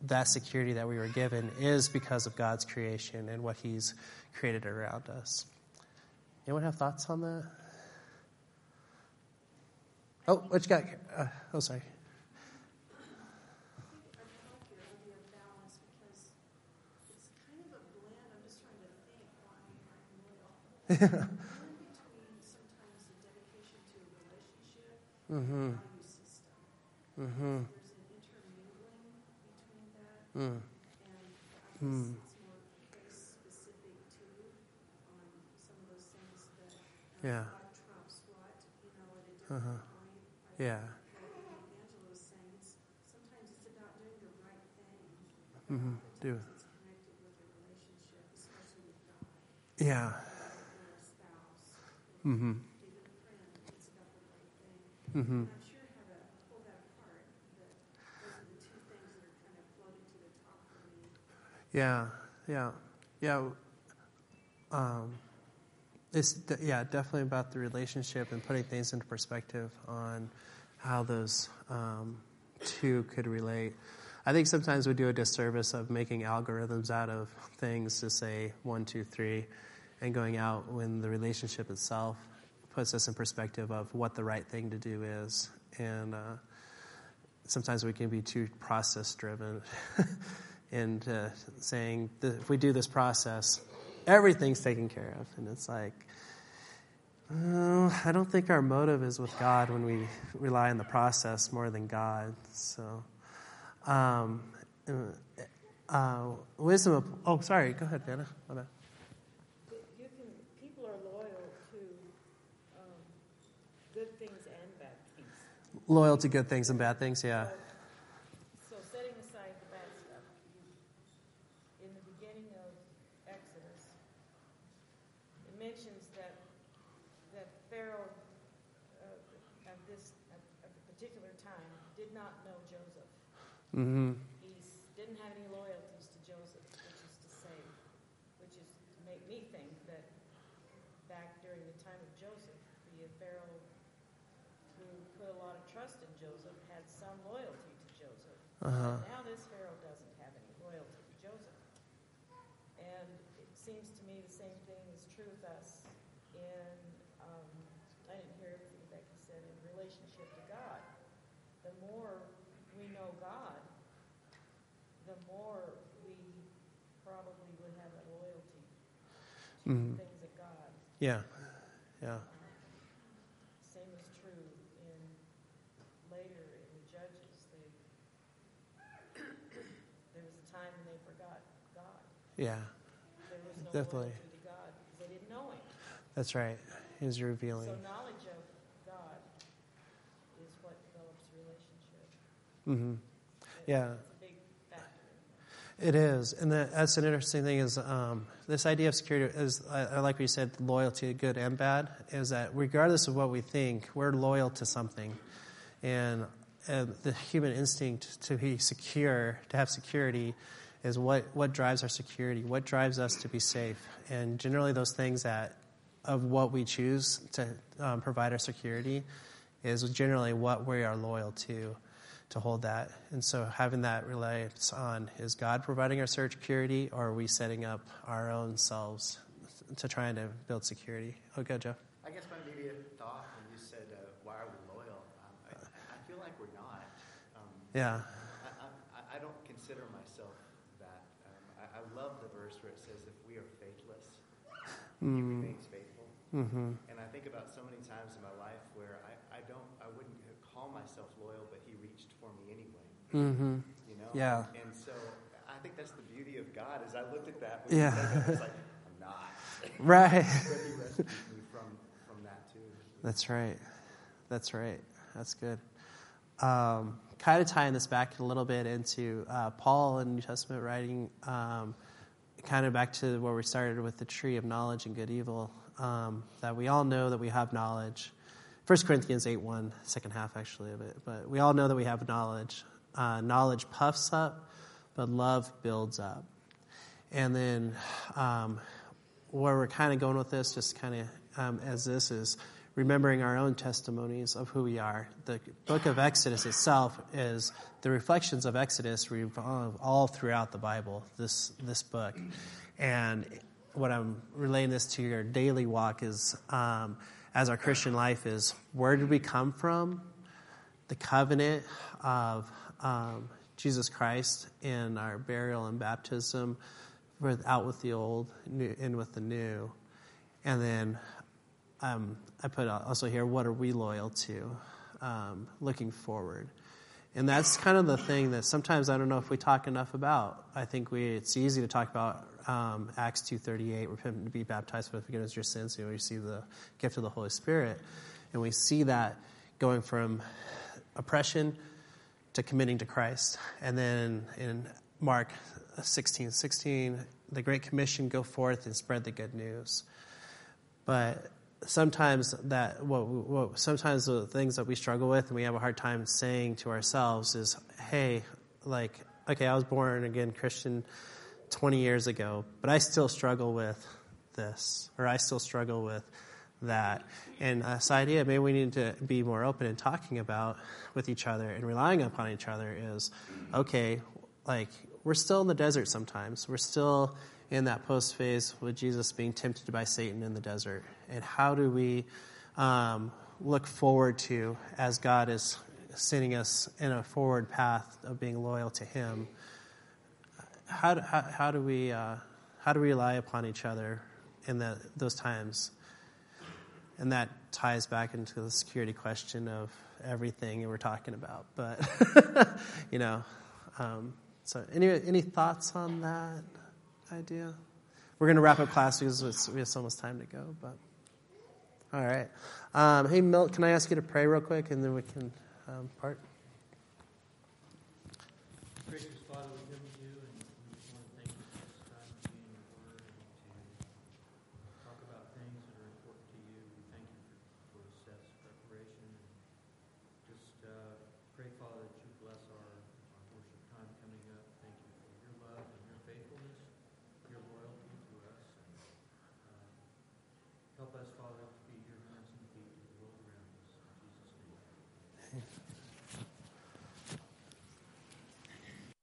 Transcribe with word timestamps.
that 0.01 0.28
security 0.28 0.74
that 0.74 0.88
we 0.88 0.97
were 0.97 1.07
given 1.07 1.51
is 1.59 1.88
because 1.88 2.26
of 2.26 2.36
God's 2.36 2.66
creation 2.66 3.30
and 3.30 3.43
what 3.43 3.55
He's 3.57 3.93
created 4.34 4.66
around 4.66 5.07
us. 5.09 5.45
Anyone 6.47 6.63
have 6.63 6.76
thoughts 6.76 7.09
on 7.09 7.22
that? 7.22 7.43
Oh, 10.28 10.38
what 10.49 10.63
you 10.63 10.70
got? 10.70 10.84
Uh, 11.16 11.26
oh, 11.53 11.59
sorry. 11.59 11.84
Sometimes 20.95 21.27
it's 43.51 43.67
about 43.67 43.91
doing 43.99 44.19
the 44.23 44.31
right 44.43 44.63
thing. 44.77 45.77
Mm-hmm. 45.77 45.95
Do. 46.21 46.39
It's 49.77 50.34
Mm-hmm. 52.26 52.53
Me. 55.13 55.47
Yeah, 61.71 62.07
yeah, 62.47 62.71
yeah. 63.21 63.43
Um, 64.71 65.13
it's 66.13 66.34
de- 66.34 66.57
yeah, 66.61 66.84
definitely 66.84 67.21
about 67.21 67.51
the 67.51 67.59
relationship 67.59 68.32
and 68.32 68.41
putting 68.43 68.63
things 68.63 68.93
into 68.93 69.05
perspective 69.05 69.71
on 69.88 70.30
how 70.78 71.03
those 71.03 71.49
um, 71.69 72.17
two 72.63 73.03
could 73.03 73.28
relate. 73.28 73.73
I 74.26 74.34
think 74.34 74.47
sometimes 74.47 74.88
we 74.88 74.95
do 74.95 75.09
a 75.09 75.13
disservice 75.13 75.73
of 75.73 75.91
making 75.91 76.21
algorithms 76.21 76.89
out 76.89 77.09
of 77.09 77.30
things 77.57 77.99
to 77.99 78.09
say 78.09 78.53
one, 78.63 78.86
two, 78.86 79.03
three, 79.03 79.45
and 80.06 80.14
going 80.14 80.38
out 80.38 80.72
when 80.72 81.01
the 81.01 81.10
relationship 81.10 81.70
itself 81.70 82.18
puts 82.74 82.93
us 82.93 83.08
in 83.08 83.14
perspective 83.14 83.72
of 83.72 83.93
what 83.93 84.16
the 84.16 84.24
right 84.24 84.45
thing 84.45 84.70
to 84.70 84.78
do 84.78 85.03
is. 85.03 85.49
And 85.78 86.16
uh, 86.16 86.38
sometimes 87.47 87.84
we 87.84 87.93
can 87.93 88.10
be 88.10 88.22
too 88.22 88.47
process 88.60 89.14
driven 89.16 89.62
and 90.72 91.08
uh, 91.10 91.30
saying 91.60 92.10
if 92.22 92.49
we 92.49 92.58
do 92.58 92.72
this 92.72 92.88
process, 92.88 93.62
everything's 94.08 94.60
taken 94.62 94.89
care 94.89 95.16
of. 95.20 95.28
And 95.38 95.47
it's 95.47 95.68
like, 95.68 95.93
oh, 97.34 98.01
I 98.06 98.12
don't 98.12 98.30
think 98.32 98.49
our 98.49 98.62
motive 98.62 99.03
is 99.03 99.20
with 99.20 99.38
God 99.39 99.70
when 99.70 99.86
we 99.86 100.08
rely 100.34 100.70
on 100.70 100.78
the 100.78 100.84
process 100.84 101.51
more 101.51 101.70
than 101.70 101.88
God. 101.88 102.36
So, 102.51 103.03
um, 103.88 104.43
uh, 105.89 106.30
wisdom 106.58 106.93
of, 106.93 107.03
oh, 107.26 107.39
sorry, 107.41 107.74
go 107.74 107.86
ahead, 107.86 108.01
Anna. 108.08 108.28
My 108.49 108.56
bad. 108.56 108.66
You 109.72 110.08
can, 110.18 110.28
people 110.62 110.86
are 110.86 110.97
loyal 111.14 111.45
to 111.72 111.78
um, 112.78 112.99
good 113.93 114.18
things 114.20 114.45
and 114.45 114.80
bad 114.80 114.95
things. 115.16 115.74
Loyal 115.88 116.17
to 116.17 116.27
good 116.27 116.49
things 116.49 116.73
and 116.73 116.79
bad 116.81 116.97
things, 116.97 117.23
yeah. 117.23 117.45
So 118.57 118.73
setting 118.81 119.13
aside 119.21 119.53
the 119.61 119.69
bad 119.69 119.86
stuff, 119.93 120.25
in 121.77 121.93
the 121.93 122.01
beginning 122.09 122.49
of 122.57 122.73
Exodus, 123.29 123.93
it 125.45 125.53
mentions 125.61 126.09
that 126.17 126.41
that 127.38 127.53
Pharaoh 127.69 128.09
uh, 128.97 129.69
at 129.69 129.77
this 129.86 130.17
at, 130.33 130.41
at 130.65 130.73
a 130.73 130.81
particular 130.89 131.29
time 131.38 131.69
did 131.93 132.09
not 132.17 132.33
know 132.49 132.57
Joseph. 132.65 133.05
Mm-hmm. 133.77 134.17
He 134.41 134.57
didn't 134.97 135.21
have 135.21 135.38
any 135.38 135.45
loyalties 135.53 136.09
to 136.09 136.19
Joseph, 136.25 136.65
which 136.81 136.97
is 136.97 137.13
to 137.13 137.29
say, 137.29 137.57
which 138.41 138.57
is 138.57 138.73
to 138.73 138.97
make 139.05 139.21
me 139.29 139.45
think 139.53 139.69
that 139.86 140.09
back 141.05 141.38
during 141.45 141.61
the 141.61 141.77
time 141.86 142.01
of 142.01 142.09
Joseph, 142.17 142.57
the 142.97 143.05
Pharaoh 143.21 143.61
who 144.75 144.88
put 145.19 145.31
a 145.31 145.38
lot 145.39 145.55
of 145.55 145.63
trust 145.71 146.03
in 146.03 146.11
Joseph 146.19 146.55
had 146.67 146.83
some 146.88 147.15
loyalty 147.23 147.71
to 147.71 147.89
Joseph. 147.95 148.39
Uh-huh. 148.66 148.97
Now 149.13 149.22
this 149.30 149.45
Pharaoh 149.53 149.78
doesn't 149.86 150.13
have 150.26 150.34
any 150.34 150.49
loyalty 150.57 150.97
to 151.05 151.13
Joseph. 151.22 151.61
And 152.82 153.09
it 153.38 153.51
seems 153.53 153.93
to 153.93 154.01
me 154.09 154.26
the 154.26 154.34
same 154.34 154.57
thing 154.66 154.82
is 154.89 155.05
true 155.13 155.30
with 155.30 155.45
us 155.45 155.86
in, 156.34 156.74
um, 157.22 157.45
I 158.09 158.18
didn't 158.18 158.34
hear 158.41 158.57
everything 158.57 158.82
Becky 158.89 159.18
said, 159.22 159.38
in 159.38 159.53
relationship 159.70 160.26
to 160.34 160.43
God. 160.49 160.82
The 161.61 161.78
more 161.86 162.26
we 162.74 162.89
know 162.89 163.13
God, 163.22 163.61
the 165.05 165.18
more 165.30 165.61
we 166.01 166.18
probably 167.05 167.53
would 167.61 167.74
have 167.78 167.93
a 167.93 168.03
loyalty 168.09 168.66
to 168.66 169.70
Mhm. 169.70 169.97
things 169.97 170.22
of 170.26 170.34
God. 170.38 170.74
Yeah. 170.97 171.22
Same 173.61 173.89
is 173.93 174.05
true 174.22 174.45
in 174.82 175.01
later 176.09 176.45
in 176.61 176.70
the 176.78 176.86
Judges. 176.89 177.49
They, 177.51 177.66
there 180.13 180.24
was 180.24 180.38
a 180.38 180.45
time 180.53 180.70
when 180.78 180.86
they 180.86 180.99
forgot 181.05 181.41
God. 181.74 182.01
Yeah, 182.38 182.55
There 183.29 183.39
was 183.45 183.55
no 183.65 183.71
Definitely. 183.71 183.99
loyalty 183.99 184.19
to 184.43 184.47
God 184.49 184.71
because 184.75 185.07
they 185.07 185.13
didn't 185.15 185.29
know 185.29 185.41
Him. 185.51 185.59
that's 186.15 186.36
right. 186.36 186.57
He's 186.99 187.21
revealing. 187.21 187.67
So 187.67 187.75
knowledge 187.83 188.23
of 188.27 188.39
God 188.86 189.19
is 190.41 190.51
what 190.61 190.75
develops 190.91 191.23
relationship. 191.33 192.07
Mm-hmm. 192.67 192.93
Yeah. 193.67 193.93
It's 193.93 194.07
big 194.21 194.36
factor. 194.69 195.88
It 195.88 195.95
is, 195.95 196.33
and 196.33 196.51
the, 196.51 196.69
that's 196.73 196.97
an 196.97 197.05
interesting 197.05 197.43
thing. 197.43 197.59
Is 197.59 197.77
um, 197.77 198.27
this 198.47 198.65
idea 198.65 198.89
of 198.89 198.95
security? 198.95 199.38
Is 199.38 199.61
I, 199.69 199.81
I 199.86 199.99
like 199.99 200.15
what 200.15 200.21
you 200.21 200.27
said, 200.27 200.51
loyalty, 200.59 201.13
good 201.13 201.38
and 201.38 201.57
bad. 201.57 201.89
Is 202.11 202.29
that 202.29 202.51
regardless 202.53 203.07
of 203.07 203.15
what 203.15 203.29
we 203.29 203.41
think, 203.41 203.89
we're 203.93 204.11
loyal 204.11 204.49
to 204.51 204.65
something, 204.65 205.17
and, 205.83 206.25
and 206.67 206.95
the 207.03 207.11
human 207.13 207.53
instinct 207.53 208.21
to 208.23 208.36
be 208.38 208.57
secure, 208.57 209.39
to 209.49 209.57
have 209.57 209.69
security, 209.69 210.33
is 210.86 210.97
what 210.97 211.25
what 211.33 211.51
drives 211.51 211.83
our 211.83 211.89
security. 211.89 212.43
What 212.43 212.63
drives 212.63 212.97
us 212.97 213.15
to 213.23 213.27
be 213.27 213.39
safe, 213.39 213.77
and 214.09 214.39
generally 214.39 214.71
those 214.71 214.93
things 214.93 215.23
that 215.23 215.57
of 216.05 216.23
what 216.23 216.51
we 216.51 216.63
choose 216.63 217.19
to 217.33 217.47
um, 217.79 217.99
provide 217.99 218.31
our 218.31 218.38
security 218.38 219.03
is 219.63 219.81
generally 219.89 220.31
what 220.33 220.65
we 220.65 220.83
are 220.83 220.95
loyal 220.95 221.31
to 221.31 221.75
to 222.29 222.39
hold 222.39 222.61
that. 222.63 222.91
And 223.11 223.23
so 223.23 223.45
having 223.45 223.81
that 223.81 224.05
reliance 224.07 224.73
on 224.73 225.09
is 225.17 225.36
God 225.36 225.63
providing 225.63 225.99
our 225.99 226.07
security 226.07 226.89
or 226.91 227.07
are 227.07 227.13
we 227.13 227.27
setting 227.27 227.65
up 227.65 227.81
our 228.07 228.31
own 228.31 228.57
selves 228.57 229.19
to 229.77 229.88
trying 229.88 230.15
to 230.15 230.29
build 230.47 230.65
security? 230.65 231.15
Oh, 231.38 231.43
good, 231.43 231.61
Jeff. 231.61 231.77
I 232.05 232.09
guess 232.11 232.23
my 232.29 232.38
immediate 232.45 232.93
thought 232.97 233.25
when 233.38 233.45
you 233.53 233.57
said, 233.61 233.86
uh, 233.93 233.97
why 234.23 234.33
are 234.33 234.49
we 234.49 234.57
loyal? 234.73 235.01
Um, 235.21 235.33
I, 235.49 235.57
I 235.57 235.97
feel 236.09 236.17
like 236.21 236.33
we're 236.39 236.53
not. 236.53 236.81
Um, 237.38 237.49
Yeah. 237.73 238.01
I, 238.45 238.69
I, 238.97 239.17
I 239.17 239.19
don't 239.21 239.38
consider 239.45 239.86
myself 239.93 240.33
that. 240.81 241.01
Um, 241.25 241.41
I, 241.61 241.65
I 241.77 241.81
love 241.97 242.21
the 242.21 242.29
verse 242.33 242.57
where 242.61 242.73
it 242.73 242.81
says, 242.81 243.05
if 243.05 243.17
we 243.29 243.38
are 243.38 243.49
faithless, 243.61 244.05
he 245.14 245.22
remains 245.22 245.66
faithful. 245.70 246.08
Mm-hmm. 246.34 246.82
And 246.89 246.97
I 246.97 247.08
think 247.14 247.26
about 247.30 247.53
so 247.53 247.62
many 247.62 247.78
times 247.86 248.18
in 248.18 248.22
my 248.26 248.34
life 248.41 248.64
where 248.74 248.97
I, 249.06 249.38
I 249.38 249.41
don't, 249.45 249.70
I 249.78 249.88
wouldn't 249.93 250.18
call 250.56 250.72
myself 250.74 251.08
loyal, 251.22 251.45
but 251.51 251.62
he 251.66 251.74
reached 251.84 252.16
for 252.20 252.30
me 252.39 252.49
anyway. 252.49 252.88
Mm-hmm. 253.14 253.56
You 253.89 253.95
know? 253.99 254.10
Yeah. 254.14 254.45
And 254.62 254.74
so 254.74 254.91
I 255.47 255.60
think 255.62 255.78
that's 255.78 255.91
the 255.91 256.01
beauty 256.14 256.38
of 256.38 256.53
God. 256.56 256.82
As 256.88 256.95
I 256.95 257.01
looked 257.12 257.28
at 257.28 257.39
that, 257.41 257.66
Yeah. 257.70 257.91
you 257.91 258.20
that, 258.20 258.30
it's 258.30 258.39
like, 258.41 258.49
I'm 258.51 258.99
not. 258.99 259.30
Right. 259.80 260.12
but 260.12 260.24
he 260.24 260.82
rescued 260.82 261.08
me 261.08 261.41
from, 261.51 261.68
from 262.08 262.24
that 262.24 262.51
too. 262.53 262.60
That's 263.03 263.30
right. 263.30 263.58
That's 264.30 264.53
right. 264.53 264.80
That's 265.16 265.34
good. 265.34 265.60
Um, 266.39 266.99
kind 267.20 267.41
of 267.41 267.47
tying 267.47 267.74
this 267.74 267.88
back 267.88 268.20
a 268.20 268.24
little 268.24 268.45
bit 268.45 268.66
into 268.66 269.26
uh, 269.30 269.49
Paul 269.51 269.99
in 269.99 270.16
New 270.16 270.22
Testament 270.22 270.64
writing, 270.64 271.10
um, 271.24 271.76
kind 272.45 272.65
of 272.65 272.73
back 272.73 272.93
to 272.93 273.19
where 273.19 273.33
we 273.33 273.43
started 273.43 273.79
with 273.79 273.97
the 273.97 274.05
tree 274.05 274.37
of 274.37 274.45
knowledge 274.45 274.85
and 274.85 274.95
good 274.95 275.09
evil, 275.09 275.51
um, 275.77 276.23
that 276.41 276.55
we 276.55 276.67
all 276.67 276.83
know 276.83 277.09
that 277.09 277.19
we 277.19 277.29
have 277.29 277.53
knowledge. 277.53 278.11
1 278.67 278.79
Corinthians 278.85 279.27
8 279.27 279.37
1, 279.37 279.73
second 279.83 280.11
half 280.11 280.37
actually 280.37 280.71
of 280.71 280.81
it. 280.81 280.97
But 281.05 281.29
we 281.29 281.39
all 281.39 281.53
know 281.53 281.67
that 281.67 281.75
we 281.75 281.83
have 281.83 282.07
knowledge. 282.07 282.63
Uh, 282.93 283.21
knowledge 283.21 283.69
puffs 283.71 284.13
up, 284.13 284.49
but 284.95 285.09
love 285.09 285.51
builds 285.61 285.99
up. 285.99 286.23
And 287.11 287.35
then 287.35 287.75
um, 288.15 288.59
where 289.31 289.55
we're 289.55 289.67
kind 289.67 289.93
of 289.93 289.99
going 289.99 290.17
with 290.17 290.29
this, 290.29 290.53
just 290.53 290.79
kind 290.79 290.95
of 290.95 291.07
um, 291.37 291.59
as 291.65 291.85
this 291.85 292.11
is 292.11 292.37
remembering 292.76 293.21
our 293.21 293.38
own 293.38 293.55
testimonies 293.55 294.36
of 294.36 294.49
who 294.49 294.63
we 294.63 294.80
are. 294.80 295.07
The 295.26 295.39
book 295.65 295.86
of 295.86 295.97
Exodus 295.97 296.45
itself 296.45 296.99
is 297.13 297.51
the 297.82 297.89
reflections 297.89 298.45
of 298.45 298.55
Exodus 298.55 299.09
revolve 299.11 299.78
all 299.82 300.07
throughout 300.07 300.51
the 300.51 300.57
Bible. 300.57 301.03
This 301.17 301.53
this 301.63 301.84
book, 301.84 302.17
and 302.78 303.26
what 303.73 303.91
I'm 303.91 304.21
relating 304.34 304.69
this 304.69 304.86
to 304.95 305.01
your 305.01 305.23
daily 305.23 305.65
walk 305.65 306.03
is 306.03 306.38
um, 306.49 306.97
as 307.34 307.49
our 307.49 307.57
Christian 307.57 307.93
life 307.93 308.26
is 308.26 308.53
where 308.73 308.95
did 308.97 309.09
we 309.09 309.19
come 309.19 309.53
from? 309.53 310.01
The 310.88 310.95
covenant 310.95 311.63
of 312.01 312.49
um, 312.82 313.30
Jesus 313.57 313.89
Christ 313.89 314.47
in 314.61 314.97
our 314.97 315.17
burial 315.17 315.67
and 315.67 315.80
baptism, 315.80 316.57
with, 317.19 317.45
out 317.45 317.65
with 317.65 317.82
the 317.82 317.93
old, 317.93 318.28
new, 318.45 318.76
in 318.80 318.97
with 318.97 319.13
the 319.13 319.21
new, 319.21 319.71
and 320.43 320.61
then 320.61 320.99
um, 321.82 322.17
I 322.43 322.47
put 322.47 322.67
also 322.67 323.07
here, 323.07 323.26
what 323.26 323.45
are 323.45 323.53
we 323.53 323.71
loyal 323.71 324.09
to? 324.09 324.57
Um, 325.01 325.47
looking 325.59 325.91
forward. 325.91 326.49
And 327.15 327.30
that's 327.30 327.55
kind 327.55 327.78
of 327.78 327.88
the 327.88 327.97
thing 327.97 328.32
that 328.32 328.43
sometimes 328.43 328.89
I 328.89 328.97
don't 328.97 329.07
know 329.07 329.17
if 329.17 329.30
we 329.30 329.38
talk 329.38 329.67
enough 329.67 329.93
about. 329.93 330.45
I 330.53 330.65
think 330.65 330.91
we 330.91 331.05
it's 331.15 331.38
easy 331.38 331.61
to 331.61 331.67
talk 331.67 331.89
about 331.89 332.28
um, 332.47 332.91
Acts 332.97 333.21
2.38, 333.21 333.89
repent 333.89 334.15
and 334.15 334.32
be 334.32 334.43
baptized 334.43 334.91
for 334.91 334.97
the 334.97 335.01
forgiveness 335.01 335.32
of 335.32 335.38
your 335.38 335.43
sins. 335.43 335.78
You 335.78 335.86
know, 335.86 335.91
we 335.91 335.97
see 335.97 336.17
the 336.17 336.43
gift 336.78 336.97
of 336.97 337.03
the 337.03 337.09
Holy 337.09 337.30
Spirit. 337.30 337.80
And 338.34 338.41
we 338.41 338.51
see 338.51 338.84
that 338.84 339.17
going 339.59 339.82
from 339.82 340.21
oppression 340.97 341.55
to 342.34 342.43
committing 342.43 342.80
to 342.80 342.86
Christ. 342.86 343.38
And 343.61 343.78
then 343.78 344.26
in 344.38 344.67
Mark 344.99 345.30
16, 345.82 346.32
16, 346.32 346.99
the 347.32 347.41
Great 347.41 347.61
Commission 347.61 348.09
go 348.09 348.23
forth 348.23 348.65
and 348.65 348.76
spread 348.76 349.05
the 349.05 349.11
good 349.11 349.34
news. 349.34 349.84
But 350.86 351.28
sometimes 351.66 352.32
that 352.43 352.86
what, 352.86 353.08
what 353.08 353.60
sometimes 353.60 354.06
the 354.06 354.28
things 354.28 354.56
that 354.58 354.68
we 354.68 354.76
struggle 354.76 355.10
with 355.10 355.28
and 355.28 355.36
we 355.36 355.43
have 355.43 355.56
a 355.56 355.60
hard 355.60 355.78
time 355.78 356.06
saying 356.06 356.58
to 356.58 356.70
ourselves 356.70 357.36
is, 357.36 357.58
hey, 357.89 358.24
like, 358.64 358.99
okay, 359.30 359.47
I 359.47 359.56
was 359.56 359.64
born 359.64 360.03
again 360.03 360.32
Christian 360.32 360.86
20 361.51 361.80
years 361.80 362.08
ago, 362.08 362.45
but 362.62 362.70
I 362.70 362.78
still 362.80 363.08
struggle 363.08 363.53
with 363.53 363.86
this, 364.36 364.89
or 364.97 365.08
I 365.08 365.18
still 365.18 365.39
struggle 365.39 365.84
with 365.84 366.03
that. 366.62 367.03
And 367.39 367.64
this 367.64 367.91
idea, 367.91 368.26
maybe 368.26 368.39
we 368.39 368.53
need 368.53 368.74
to 368.74 368.95
be 369.06 369.24
more 369.24 369.43
open 369.43 369.68
in 369.68 369.76
talking 369.76 370.20
about 370.20 370.58
with 370.93 371.10
each 371.10 371.28
other 371.28 371.49
and 371.49 371.66
relying 371.66 372.01
upon 372.01 372.32
each 372.32 372.47
other 372.47 372.76
is, 372.78 373.12
okay, 373.53 374.01
like 374.47 374.70
we're 375.03 375.14
still 375.14 375.41
in 375.41 375.47
the 375.47 375.53
desert 375.53 375.88
sometimes. 375.88 376.47
We're 376.47 376.58
still 376.58 377.16
in 377.51 377.65
that 377.65 377.85
post 377.87 378.15
phase 378.15 378.55
with 378.59 378.75
Jesus 378.75 379.11
being 379.11 379.33
tempted 379.33 379.71
by 379.71 379.83
Satan 379.83 380.23
in 380.23 380.33
the 380.33 380.41
desert. 380.41 380.83
And 381.09 381.23
how 381.23 381.55
do 381.55 381.69
we 381.69 382.05
um, 382.57 383.11
look 383.39 383.67
forward 383.67 384.17
to 384.19 384.57
as 384.77 384.97
God 384.97 385.29
is 385.29 385.57
sending 385.93 386.35
us 386.35 386.69
in 386.79 386.91
a 386.91 387.03
forward 387.03 387.49
path 387.49 387.97
of 388.03 388.19
being 388.19 388.41
loyal 388.41 388.69
to 388.71 388.85
Him? 388.85 389.27
How, 390.67 390.99
how, 390.99 391.21
how 391.21 391.51
do 391.51 391.61
we 391.61 391.91
uh, 391.91 392.15
how 392.65 392.73
do 392.73 392.79
we 392.79 392.87
rely 392.87 393.13
upon 393.13 393.45
each 393.45 393.63
other 393.63 394.01
in 394.47 394.57
the, 394.57 394.79
those 394.97 395.13
times? 395.13 395.69
And 396.97 397.11
that 397.11 397.29
ties 397.51 397.85
back 397.85 398.15
into 398.15 398.41
the 398.41 398.49
security 398.49 398.91
question 398.93 399.47
of 399.47 399.71
everything 400.03 400.67
we're 400.67 400.77
talking 400.77 401.13
about. 401.13 401.45
But 401.55 401.79
you 402.91 402.97
know, 402.97 403.23
um, 403.77 404.15
so 404.45 404.65
any 404.73 404.87
any 404.89 405.21
thoughts 405.21 405.75
on 405.75 406.01
that? 406.01 406.43
Idea. 407.16 407.53
We're 408.20 408.28
going 408.28 408.36
to 408.36 408.41
wrap 408.41 408.59
up 408.59 408.70
class 408.70 408.99
because 408.99 409.49
we 409.51 409.59
have 409.59 409.68
so 409.68 409.82
much 409.82 409.97
time 409.97 410.20
to 410.20 410.26
go. 410.26 410.55
But 410.61 410.78
all 411.93 412.05
right, 412.05 412.28
um, 412.74 413.09
hey 413.09 413.22
Milt, 413.22 413.53
can 413.53 413.63
I 413.63 413.70
ask 413.72 413.89
you 413.89 413.95
to 413.95 414.01
pray 414.01 414.28
real 414.28 414.41
quick, 414.41 414.72
and 414.72 414.84
then 414.84 414.93
we 414.93 415.01
can 415.01 415.32
um, 415.68 415.89
part. 415.99 416.20